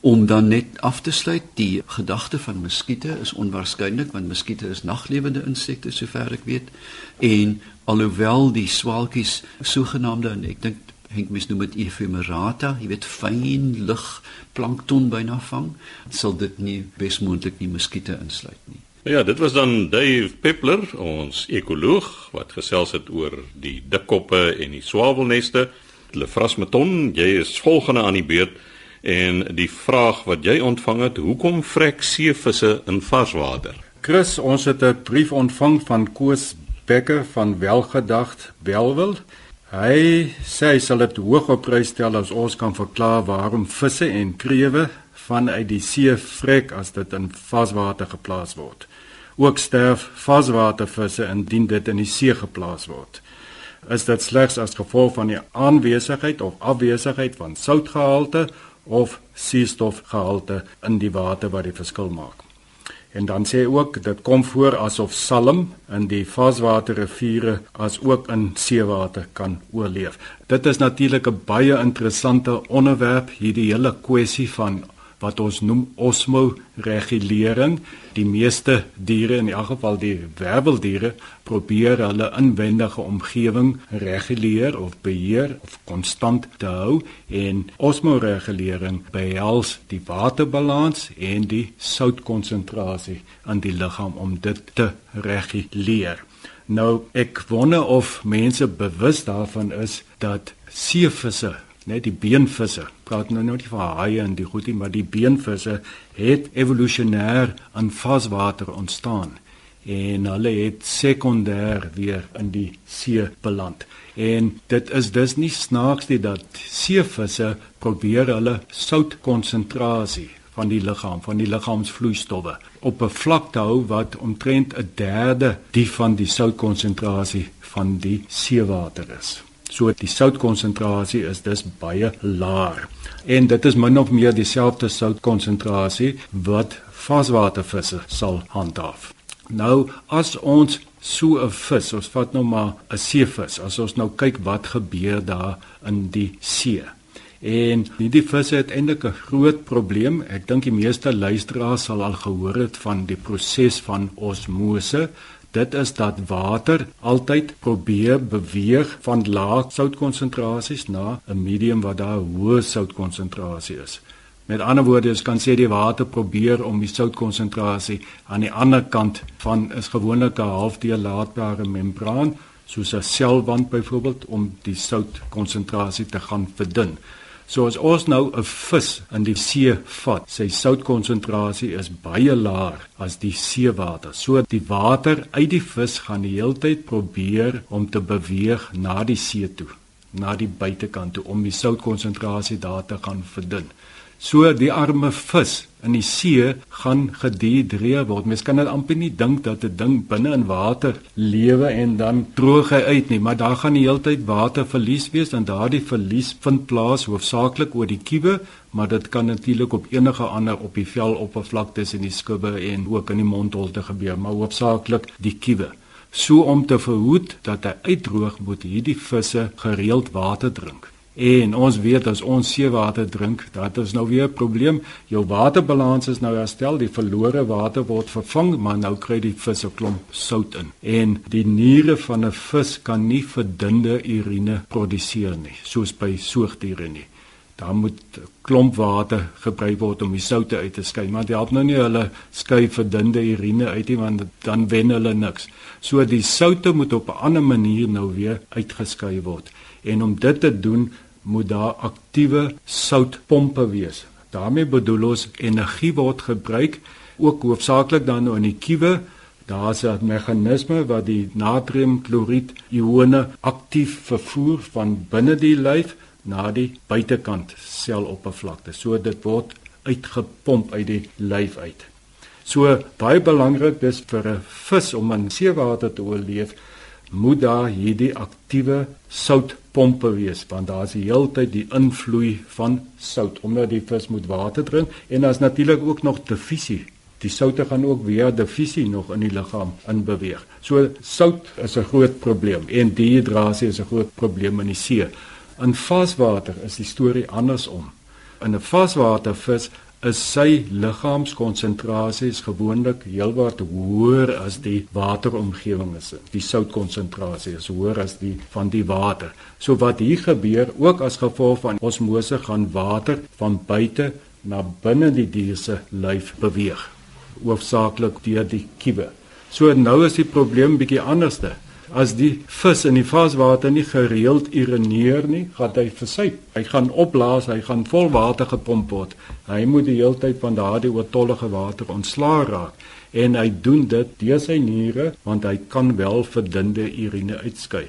om 0.00 0.26
dan 0.26 0.48
net 0.48 0.80
af 0.80 1.00
te 1.00 1.10
sluit 1.10 1.42
die 1.54 1.82
gedagte 1.86 2.38
van 2.38 2.60
muskiete 2.60 3.16
is 3.20 3.32
onwaarskynlik 3.32 4.12
want 4.12 4.28
muskiete 4.28 4.68
is 4.68 4.82
naglewende 4.82 5.42
insekte 5.46 5.90
sover 5.90 6.32
ek 6.32 6.44
weet 6.46 6.70
en 7.18 7.60
alhoewel 7.84 8.52
die 8.54 8.68
swaalkies 8.70 9.42
sogenaamde 9.60 10.30
en 10.30 10.44
ek 10.52 10.62
dink 10.62 10.94
Henk 11.08 11.30
mis 11.30 11.48
noem 11.48 11.64
dit 11.66 11.76
ephemerata, 11.86 12.76
jy 12.80 12.88
weet 12.88 13.04
fyn 13.04 13.40
lig 13.88 14.06
plankton 14.52 15.08
byna 15.08 15.38
vang, 15.50 15.72
sal 16.10 16.36
dit 16.36 16.58
nie 16.58 16.82
besmoontlik 16.98 17.60
nie 17.60 17.70
muskiete 17.72 18.18
insluit 18.20 18.60
nie. 18.66 18.82
Ja, 19.08 19.22
dit 19.22 19.38
was 19.38 19.54
dan 19.56 19.88
Dave 19.90 20.34
Peppler, 20.40 20.84
ons 21.00 21.46
ekoloog 21.48 22.30
wat 22.32 22.52
gesels 22.52 22.92
het 22.92 23.08
oor 23.08 23.38
die 23.54 23.80
dikkoppe 23.88 24.50
en 24.58 24.74
die 24.76 24.84
swawelneste. 24.84 25.68
Lefras 26.12 26.56
Meton, 26.56 27.14
jy 27.16 27.38
is 27.40 27.56
volgende 27.60 28.02
aan 28.04 28.18
die 28.18 28.26
beurt 28.26 28.58
En 29.00 29.44
die 29.54 29.70
vraag 29.70 30.24
wat 30.26 30.44
jy 30.44 30.58
ontvang 30.60 31.00
het, 31.06 31.16
hoekom 31.22 31.62
vrek 31.62 32.02
seevisse 32.02 32.80
in 32.90 33.00
varswater? 33.02 33.76
Chris, 34.00 34.38
ons 34.38 34.64
het 34.64 34.82
'n 34.82 35.02
brief 35.02 35.32
ontvang 35.32 35.82
van 35.86 36.12
Koos 36.12 36.54
Becker 36.84 37.24
van 37.24 37.58
Welgedagd 37.58 38.52
Welwil. 38.62 39.16
Hy 39.68 40.32
sê 40.48 40.74
hy 40.74 40.80
sal 40.80 41.04
dit 41.04 41.18
hoog 41.20 41.50
op 41.52 41.66
prys 41.66 41.90
stel 41.92 42.16
as 42.16 42.32
ons 42.32 42.56
kan 42.56 42.72
verklaar 42.76 43.26
waarom 43.28 43.66
visse 43.68 44.08
en 44.08 44.32
krewe 44.40 44.86
vanuit 45.28 45.68
die 45.68 45.82
see 45.84 46.14
vrek 46.16 46.72
as 46.72 46.94
dit 46.96 47.12
in 47.12 47.28
varswater 47.28 48.08
geplaas 48.08 48.56
word. 48.56 48.86
Ook 49.36 49.60
sterf 49.60 50.08
varswatervisse 50.24 51.28
indien 51.28 51.68
dit 51.68 51.88
in 51.88 52.00
die 52.00 52.08
see 52.08 52.34
geplaas 52.34 52.88
word 52.88 53.20
is 53.88 54.04
dit 54.04 54.22
slegs 54.22 54.58
as 54.58 54.76
gevolg 54.76 55.14
van 55.16 55.30
die 55.32 55.40
aanwesigheid 55.52 56.42
of 56.44 56.58
afwesigheid 56.58 57.36
van 57.36 57.56
soutgehalte 57.56 58.48
of 58.84 59.20
suurstofgehalte 59.34 60.62
in 60.86 60.98
die 60.98 61.12
water 61.12 61.52
wat 61.52 61.68
die 61.68 61.76
verskil 61.76 62.10
maak. 62.12 62.47
En 63.18 63.26
dan 63.26 63.46
sê 63.50 63.64
ook 63.66 63.96
dit 64.02 64.18
kom 64.22 64.44
voor 64.44 64.76
asof 64.78 65.12
salm 65.12 65.64
in 65.90 66.04
die 66.06 66.22
vaswaterriviere 66.22 67.56
as 67.72 67.96
ook 68.00 68.28
in 68.30 68.44
seewater 68.54 69.26
kan 69.32 69.56
oorleef. 69.74 70.18
Dit 70.46 70.66
is 70.66 70.78
natuurlik 70.78 71.26
'n 71.26 71.40
baie 71.44 71.78
interessante 71.78 72.68
onderwerp 72.68 73.30
hierdie 73.38 73.72
hele 73.72 73.94
kwessie 74.02 74.50
van 74.50 74.84
wat 75.18 75.40
ons 75.40 75.60
noem 75.60 75.84
osmoregulering. 75.96 77.78
Die 78.14 78.26
meeste 78.26 78.84
diere 78.94 79.38
in 79.42 79.50
elk 79.50 79.72
geval 79.72 79.98
die 79.98 80.14
werweldiere 80.38 81.14
probeer 81.48 82.02
hulle 82.02 82.30
inwendige 82.38 83.00
omgewing 83.00 83.76
reguleer 83.90 84.78
of 84.78 84.96
beheer 85.02 85.56
of 85.62 85.78
konstant 85.88 86.48
te 86.62 86.70
hou 86.70 87.00
en 87.28 87.66
osmoregulering 87.76 89.02
behels 89.14 89.78
die 89.92 90.00
waterbalans 90.06 91.08
en 91.18 91.48
die 91.50 91.66
soutkonsentrasie 91.76 93.20
in 93.46 93.62
die 93.64 93.74
liggaam 93.74 94.16
om 94.16 94.38
dit 94.40 94.62
te 94.74 94.92
reguleer. 95.12 96.24
Nou 96.68 97.08
ek 97.16 97.40
wonder 97.48 97.86
of 97.86 98.20
mense 98.28 98.66
bewus 98.68 99.24
daarvan 99.24 99.72
is 99.72 100.02
dat 100.20 100.52
seevisse 100.68 101.56
net 101.88 102.04
die 102.04 102.12
beenvisse. 102.12 102.86
Praat 103.08 103.30
nou 103.32 103.42
nie 103.42 103.58
van 103.70 103.96
haie 103.98 104.22
en 104.22 104.36
die 104.38 104.46
goeie, 104.46 104.74
maar 104.74 104.92
die 104.92 105.04
beenvisse 105.04 105.80
het 106.18 106.48
evolusionêr 106.54 107.54
in 107.78 107.90
vaswater 107.90 108.72
ontstaan 108.72 109.38
en 109.88 110.26
hulle 110.28 110.50
het 110.52 110.84
sekondêr 110.84 111.86
weer 111.94 112.26
in 112.38 112.50
die 112.52 112.70
see 112.84 113.28
beland. 113.44 113.86
En 114.14 114.50
dit 114.68 114.90
is 114.90 115.12
dus 115.14 115.36
nie 115.36 115.52
snaaks 115.54 116.10
nie 116.10 116.18
dat 116.20 116.44
seevisse 116.60 117.54
probeer 117.78 118.28
hulle 118.34 118.58
soutkonsentrasie 118.68 120.28
van 120.58 120.68
die 120.68 120.82
liggaam, 120.82 121.22
van 121.22 121.40
die 121.40 121.48
liggaamsvloeistowwe 121.48 122.58
op 122.80 123.02
'n 123.02 123.16
vlak 123.22 123.52
te 123.52 123.58
hou 123.58 123.86
wat 123.86 124.16
omtrent 124.16 124.76
'n 124.76 124.90
derde 124.94 125.58
die 125.70 125.90
van 125.90 126.14
die 126.14 126.26
soutkonsentrasie 126.26 127.48
van 127.60 127.98
die 127.98 128.24
seewater 128.28 129.06
is. 129.18 129.47
So 129.68 129.92
die 129.92 130.08
soutkonsentrasie 130.08 131.24
is 131.28 131.42
dus 131.42 131.64
baie 131.80 132.12
laag. 132.20 132.88
En 133.26 133.46
dit 133.46 133.64
is 133.64 133.76
min 133.76 133.98
of 133.98 134.10
meer 134.10 134.34
dieselfde 134.34 134.88
soutkonsentrasie 134.88 136.16
wat 136.30 136.78
vaswatervisse 136.90 138.00
sal 138.06 138.42
handhaaf. 138.48 139.12
Nou 139.48 139.88
as 140.06 140.36
ons 140.36 140.80
so 141.00 141.38
'n 141.44 141.50
vis, 141.50 141.92
ons 141.92 142.08
vat 142.08 142.32
nou 142.32 142.44
maar 142.44 142.74
'n 142.90 142.98
seevis, 142.98 143.60
as 143.60 143.78
ons 143.78 143.96
nou 143.96 144.10
kyk 144.16 144.38
wat 144.42 144.66
gebeur 144.66 145.24
daar 145.24 145.58
in 145.86 146.08
die 146.10 146.36
see. 146.40 146.82
En 147.40 147.86
hierdie 147.98 148.24
visse 148.26 148.56
het 148.56 148.70
eintlik 148.70 149.04
'n 149.04 149.12
groot 149.12 149.64
probleem. 149.64 150.22
Ek 150.22 150.46
dink 150.46 150.62
die 150.62 150.72
meeste 150.72 151.14
luisteraars 151.14 151.84
sal 151.84 152.02
al 152.02 152.12
gehoor 152.12 152.54
het 152.54 152.76
van 152.76 153.06
die 153.06 153.16
proses 153.16 153.80
van 153.80 154.10
osmose 154.14 155.10
dit 155.50 155.74
is 155.74 155.94
dat 155.94 156.18
water 156.26 156.86
altyd 157.00 157.54
probeer 157.58 158.26
beweeg 158.26 158.96
van 159.00 159.24
lae 159.28 159.64
soutkonsentrasies 159.68 160.86
na 160.88 161.20
'n 161.26 161.42
medium 161.42 161.80
wat 161.80 161.96
daar 161.96 162.18
hoë 162.18 162.60
soutkonsentrasie 162.62 163.82
is. 163.82 164.00
Met 164.48 164.60
ander 164.60 164.84
woorde, 164.84 165.08
ons 165.08 165.22
kan 165.22 165.38
sê 165.38 165.54
die 165.54 165.68
water 165.68 166.06
probeer 166.06 166.64
om 166.64 166.78
die 166.80 166.88
soutkonsentrasie 166.88 168.00
aan 168.26 168.40
die 168.40 168.52
ander 168.52 168.82
kant 168.82 169.22
van 169.36 169.72
is 169.72 169.88
gewoonlik 169.88 170.38
'n 170.38 170.42
halfdeurlaatbare 170.42 171.64
membraan, 171.64 172.36
soos 172.64 172.94
'n 172.94 173.02
selwand 173.02 173.68
byvoorbeeld 173.70 174.24
om 174.24 174.56
die 174.62 174.74
soutkonsentrasie 174.74 176.06
te 176.06 176.20
gaan 176.20 176.48
verdun. 176.54 176.98
So 177.48 177.64
as 177.66 177.78
ons 177.80 178.04
nou 178.12 178.30
'n 178.36 178.44
vis 178.44 179.00
in 179.10 179.22
die 179.24 179.34
see 179.34 179.72
vat, 180.04 180.24
sy 180.28 180.48
soutkonsentrasie 180.48 181.72
is 181.78 181.88
baie 181.88 182.34
laag 182.36 182.80
as 182.98 183.16
die 183.16 183.32
seewater. 183.32 184.12
So 184.12 184.42
die 184.42 184.60
water 184.68 185.26
uit 185.32 185.50
die 185.50 185.62
vis 185.62 185.98
gaan 185.98 186.22
die 186.22 186.36
hele 186.36 186.54
tyd 186.54 186.84
probeer 186.84 187.62
om 187.70 187.88
te 187.90 188.00
beweeg 188.00 188.68
na 188.74 189.02
die 189.04 189.16
see 189.16 189.48
toe, 189.48 189.68
na 190.10 190.36
die 190.36 190.48
buitekant 190.48 191.14
toe 191.14 191.24
om 191.24 191.42
die 191.42 191.52
soutkonsentrasie 191.52 192.58
daar 192.58 192.84
te 192.84 192.98
gaan 193.00 193.24
verdun. 193.24 193.70
So 194.18 194.50
die 194.52 194.72
arme 194.74 195.12
vis 195.14 195.68
in 195.86 195.94
die 195.94 196.02
see 196.02 196.54
gaan 196.80 197.04
gedehidreer 197.20 198.08
word. 198.08 198.26
Mens 198.26 198.42
kan 198.42 198.58
dit 198.58 198.66
amper 198.66 198.98
nie 198.98 199.12
dink 199.14 199.44
dat 199.44 199.62
'n 199.64 199.76
ding 199.76 199.94
binne 200.08 200.32
in 200.34 200.46
water 200.46 200.98
lewe 201.14 201.66
en 201.66 201.96
dan 201.96 202.26
droog 202.34 202.72
uit 202.72 203.08
nie, 203.10 203.20
maar 203.20 203.36
daar 203.36 203.56
gaan 203.56 203.74
die 203.74 203.86
hele 203.86 204.00
tyd 204.00 204.26
water 204.26 204.66
verlies 204.66 205.10
wees 205.10 205.32
en 205.32 205.44
daardie 205.44 205.80
verlies 205.80 206.34
vind 206.40 206.66
plaas 206.66 207.04
hoofsaaklik 207.04 207.74
oor 207.74 207.86
die 207.86 208.02
kiewe, 208.02 208.40
maar 208.70 208.88
dit 208.88 209.08
kan 209.08 209.26
natuurlik 209.26 209.72
op 209.72 209.86
enige 209.90 210.24
ander 210.24 210.58
op 210.58 210.74
die 210.74 210.86
veloppervlaktes 210.86 211.94
in 211.94 212.02
die 212.02 212.10
skubbe 212.10 212.58
en 212.58 212.86
ook 212.88 213.10
in 213.10 213.16
die 213.16 213.24
mondholte 213.24 213.82
gebeur, 213.82 214.18
maar 214.18 214.32
hoofsaaklik 214.32 215.12
die 215.18 215.36
kiewe. 215.38 215.70
So 216.10 216.40
om 216.40 216.66
te 216.66 216.78
verhoed 216.78 217.36
dat 217.42 217.64
hy 217.64 217.74
uitdroog, 217.82 218.38
moet 218.38 218.62
hierdie 218.62 218.96
visse 218.96 219.50
gereeld 219.56 220.10
water 220.10 220.52
drink. 220.52 220.97
En 221.18 221.54
ons 221.58 221.76
weet 221.82 222.04
as 222.06 222.20
ons 222.22 222.46
seewater 222.46 223.08
drink, 223.10 223.40
dat 223.50 223.78
is 223.82 223.92
nou 223.92 224.06
weer 224.06 224.28
'n 224.28 224.32
probleem. 224.32 224.82
Jou 225.06 225.26
waterbalans 225.26 226.08
is 226.08 226.20
nou 226.20 226.36
herstel, 226.36 226.78
die 226.78 226.88
verlore 226.88 227.46
water 227.46 227.84
word 227.84 228.10
vervang, 228.10 228.56
maar 228.58 228.78
nou 228.78 228.96
kry 228.96 229.18
die 229.20 229.34
vis 229.36 229.64
'n 229.64 229.74
klomp 229.74 229.98
sout 230.10 230.54
in. 230.54 230.70
En 230.80 231.22
die 231.28 231.46
niere 231.46 231.96
van 231.96 232.24
'n 232.24 232.32
vis 232.32 232.82
kan 232.82 233.06
nie 233.06 233.24
verdunde 233.24 234.02
urine 234.04 234.62
produseer 234.68 235.36
nie, 235.36 235.58
soos 235.64 235.92
by 235.92 236.16
soogdiere 236.16 236.88
nie. 236.88 237.06
Daar 237.56 237.74
moet 237.74 238.20
klomp 238.42 238.76
water 238.76 239.30
gebruik 239.40 239.78
word 239.78 240.02
om 240.02 240.12
die 240.12 240.20
soutte 240.20 240.56
uit 240.56 240.74
te 240.74 240.82
skei, 240.82 241.08
maar 241.08 241.26
dit 241.26 241.34
help 241.34 241.50
nou 241.50 241.64
nie 241.64 241.74
hulle 241.74 242.10
skei 242.30 242.68
verdunde 242.68 243.18
urine 243.18 243.66
uit 243.66 243.88
nie 243.88 243.96
want 243.96 244.22
dan 244.44 244.68
wen 244.68 244.90
hulle 244.90 245.14
niks. 245.14 245.48
So 245.80 246.04
die 246.04 246.22
soutte 246.22 246.72
moet 246.72 246.92
op 246.92 247.08
'n 247.08 247.18
ander 247.20 247.42
manier 247.42 247.88
nou 247.88 248.14
weer 248.14 248.40
uitgeskei 248.48 249.20
word. 249.22 249.50
En 249.82 250.02
om 250.02 250.14
dit 250.20 250.40
te 250.40 250.60
doen, 250.60 250.92
moet 251.28 251.48
daar 251.48 251.74
aktiewe 251.90 252.54
soutpompe 252.64 253.68
wees. 253.68 254.06
daarmee 254.30 254.66
bedoel 254.66 255.04
ons 255.08 255.28
energie 255.36 255.94
word 255.96 256.22
gebruik 256.22 256.80
ook 257.16 257.42
hoofsaaklik 257.42 258.06
dan 258.06 258.24
nou 258.24 258.36
in 258.36 258.42
die 258.42 258.58
kiewe. 258.60 259.00
Daar's 259.46 259.82
'n 259.82 259.98
meganisme 260.02 260.84
wat 260.86 261.06
die 261.06 261.30
natriumkloried 261.32 262.52
ione 262.68 263.28
aktief 263.40 264.00
vervoer 264.10 264.58
van 264.72 265.06
binne 265.10 265.34
die 265.34 265.56
lyf 265.56 265.96
na 266.22 266.50
die 266.50 266.72
buitekant 266.86 267.54
seloppervlakte. 267.56 268.72
So 268.72 268.98
dit 269.00 269.22
word 269.22 269.52
uitgepomp 269.82 270.72
uit 270.72 270.86
die 270.86 271.08
lyf 271.16 271.56
uit. 271.56 271.86
So 272.44 272.78
baie 272.96 273.20
belangrik 273.20 273.80
dis 273.80 274.02
vir 274.06 274.28
'n 274.28 274.42
vis 274.68 274.94
om 274.94 275.12
in 275.12 275.30
seewater 275.30 275.92
te 275.92 276.02
oorleef 276.02 276.54
moet 277.10 277.40
daar 277.40 277.68
hierdie 277.68 278.14
aktiewe 278.16 278.86
soutpompe 279.08 280.10
wees 280.14 280.44
want 280.48 280.66
daar 280.66 280.84
is 280.84 280.92
die 280.92 281.06
hele 281.08 281.30
tyd 281.32 281.52
die 281.52 281.66
invloei 281.72 282.38
van 282.46 282.80
sout. 282.98 283.40
Omdat 283.40 283.70
die 283.70 283.82
vis 283.86 284.08
moet 284.08 284.26
water 284.26 284.64
drink 284.64 284.90
en 285.08 285.20
daar's 285.20 285.38
natuurlik 285.38 285.82
ook 285.82 286.02
nog 286.02 286.22
diffusie 286.24 286.84
die 287.22 287.30
soutte 287.30 287.64
gaan 287.66 287.84
ook 287.86 288.04
via 288.06 288.30
diffusie 288.30 288.86
nog 288.88 289.10
in 289.14 289.24
die 289.24 289.32
liggaam 289.34 289.72
inbeweeg. 289.90 290.44
So 290.60 290.88
sout 291.02 291.46
is 291.56 291.76
'n 291.76 291.88
groot 291.90 292.18
probleem 292.18 292.68
en 292.68 292.94
dehydrasie 292.94 293.68
is 293.68 293.80
'n 293.80 293.86
groot 293.90 294.14
probleem 294.14 294.60
in 294.60 294.66
die 294.66 294.74
see. 294.74 295.06
In 295.60 295.74
vaswater 295.74 296.54
is 296.64 296.76
die 296.76 296.84
storie 296.84 297.28
andersom. 297.30 297.90
In 298.40 298.54
'n 298.54 298.60
vaswatervis 298.60 299.70
is 300.06 300.18
sy 300.22 300.62
liggaamskonsentrasies 300.70 302.44
gewoonlik 302.46 303.02
heelwat 303.10 303.64
hoër 303.66 304.30
as 304.38 304.60
die 304.62 304.84
wateromgewing 304.94 305.96
is. 305.98 306.12
Die 306.30 306.42
soutkonsentrasie 306.42 307.56
is 307.58 307.66
hoër 307.66 308.04
as 308.04 308.14
die 308.20 308.36
van 308.52 308.70
die 308.70 308.84
water. 308.86 309.32
So 309.58 309.74
wat 309.82 309.98
hier 309.98 310.22
gebeur 310.22 310.70
ook 310.78 311.02
as 311.02 311.18
gevolg 311.18 311.64
van 311.64 311.82
osmose 311.82 312.38
gaan 312.46 312.68
water 312.72 313.18
van 313.40 313.58
buite 313.66 314.12
na 314.46 314.62
binne 314.82 315.10
die 315.10 315.26
dier 315.26 315.58
se 315.58 315.80
lyf 315.90 316.30
beweeg, 316.38 316.78
hoofsaaklik 317.42 318.22
deur 318.22 318.46
die 318.46 318.68
kiewe. 318.78 319.10
So 319.50 319.72
nou 319.74 320.04
is 320.06 320.14
die 320.14 320.28
probleem 320.28 320.78
bietjie 320.78 321.02
anderste. 321.02 321.56
As 321.92 322.12
die 322.18 322.42
vis 322.52 322.84
in 322.84 322.98
die 322.98 323.06
varswater 323.06 323.70
nie 323.72 323.84
gereeld 323.88 324.50
urineer 324.52 325.24
nie, 325.28 325.46
gaan 325.56 325.72
hy 325.76 325.86
versuip. 325.88 326.36
Hy 326.52 326.62
gaan 326.68 326.90
opblaas, 326.92 327.48
hy 327.48 327.62
gaan 327.64 327.86
vol 327.88 328.10
water 328.12 328.48
gepomp 328.50 328.92
word. 328.92 329.14
Hy 329.48 329.64
moet 329.64 329.86
die 329.88 329.96
hele 329.96 330.18
tyd 330.20 330.36
van 330.42 330.58
daardie 330.58 330.92
oortollige 330.92 331.48
water 331.48 331.88
ontslaa 331.88 332.42
raak 332.48 332.86
en 333.16 333.38
hy 333.40 333.48
doen 333.64 333.86
dit 333.88 334.10
deur 334.20 334.40
sy 334.42 334.58
niere 334.60 335.14
want 335.24 335.46
hy 335.48 335.54
kan 335.72 335.94
wel 335.96 336.20
verdunde 336.28 336.84
urine 336.84 337.38
uitskei. 337.40 337.86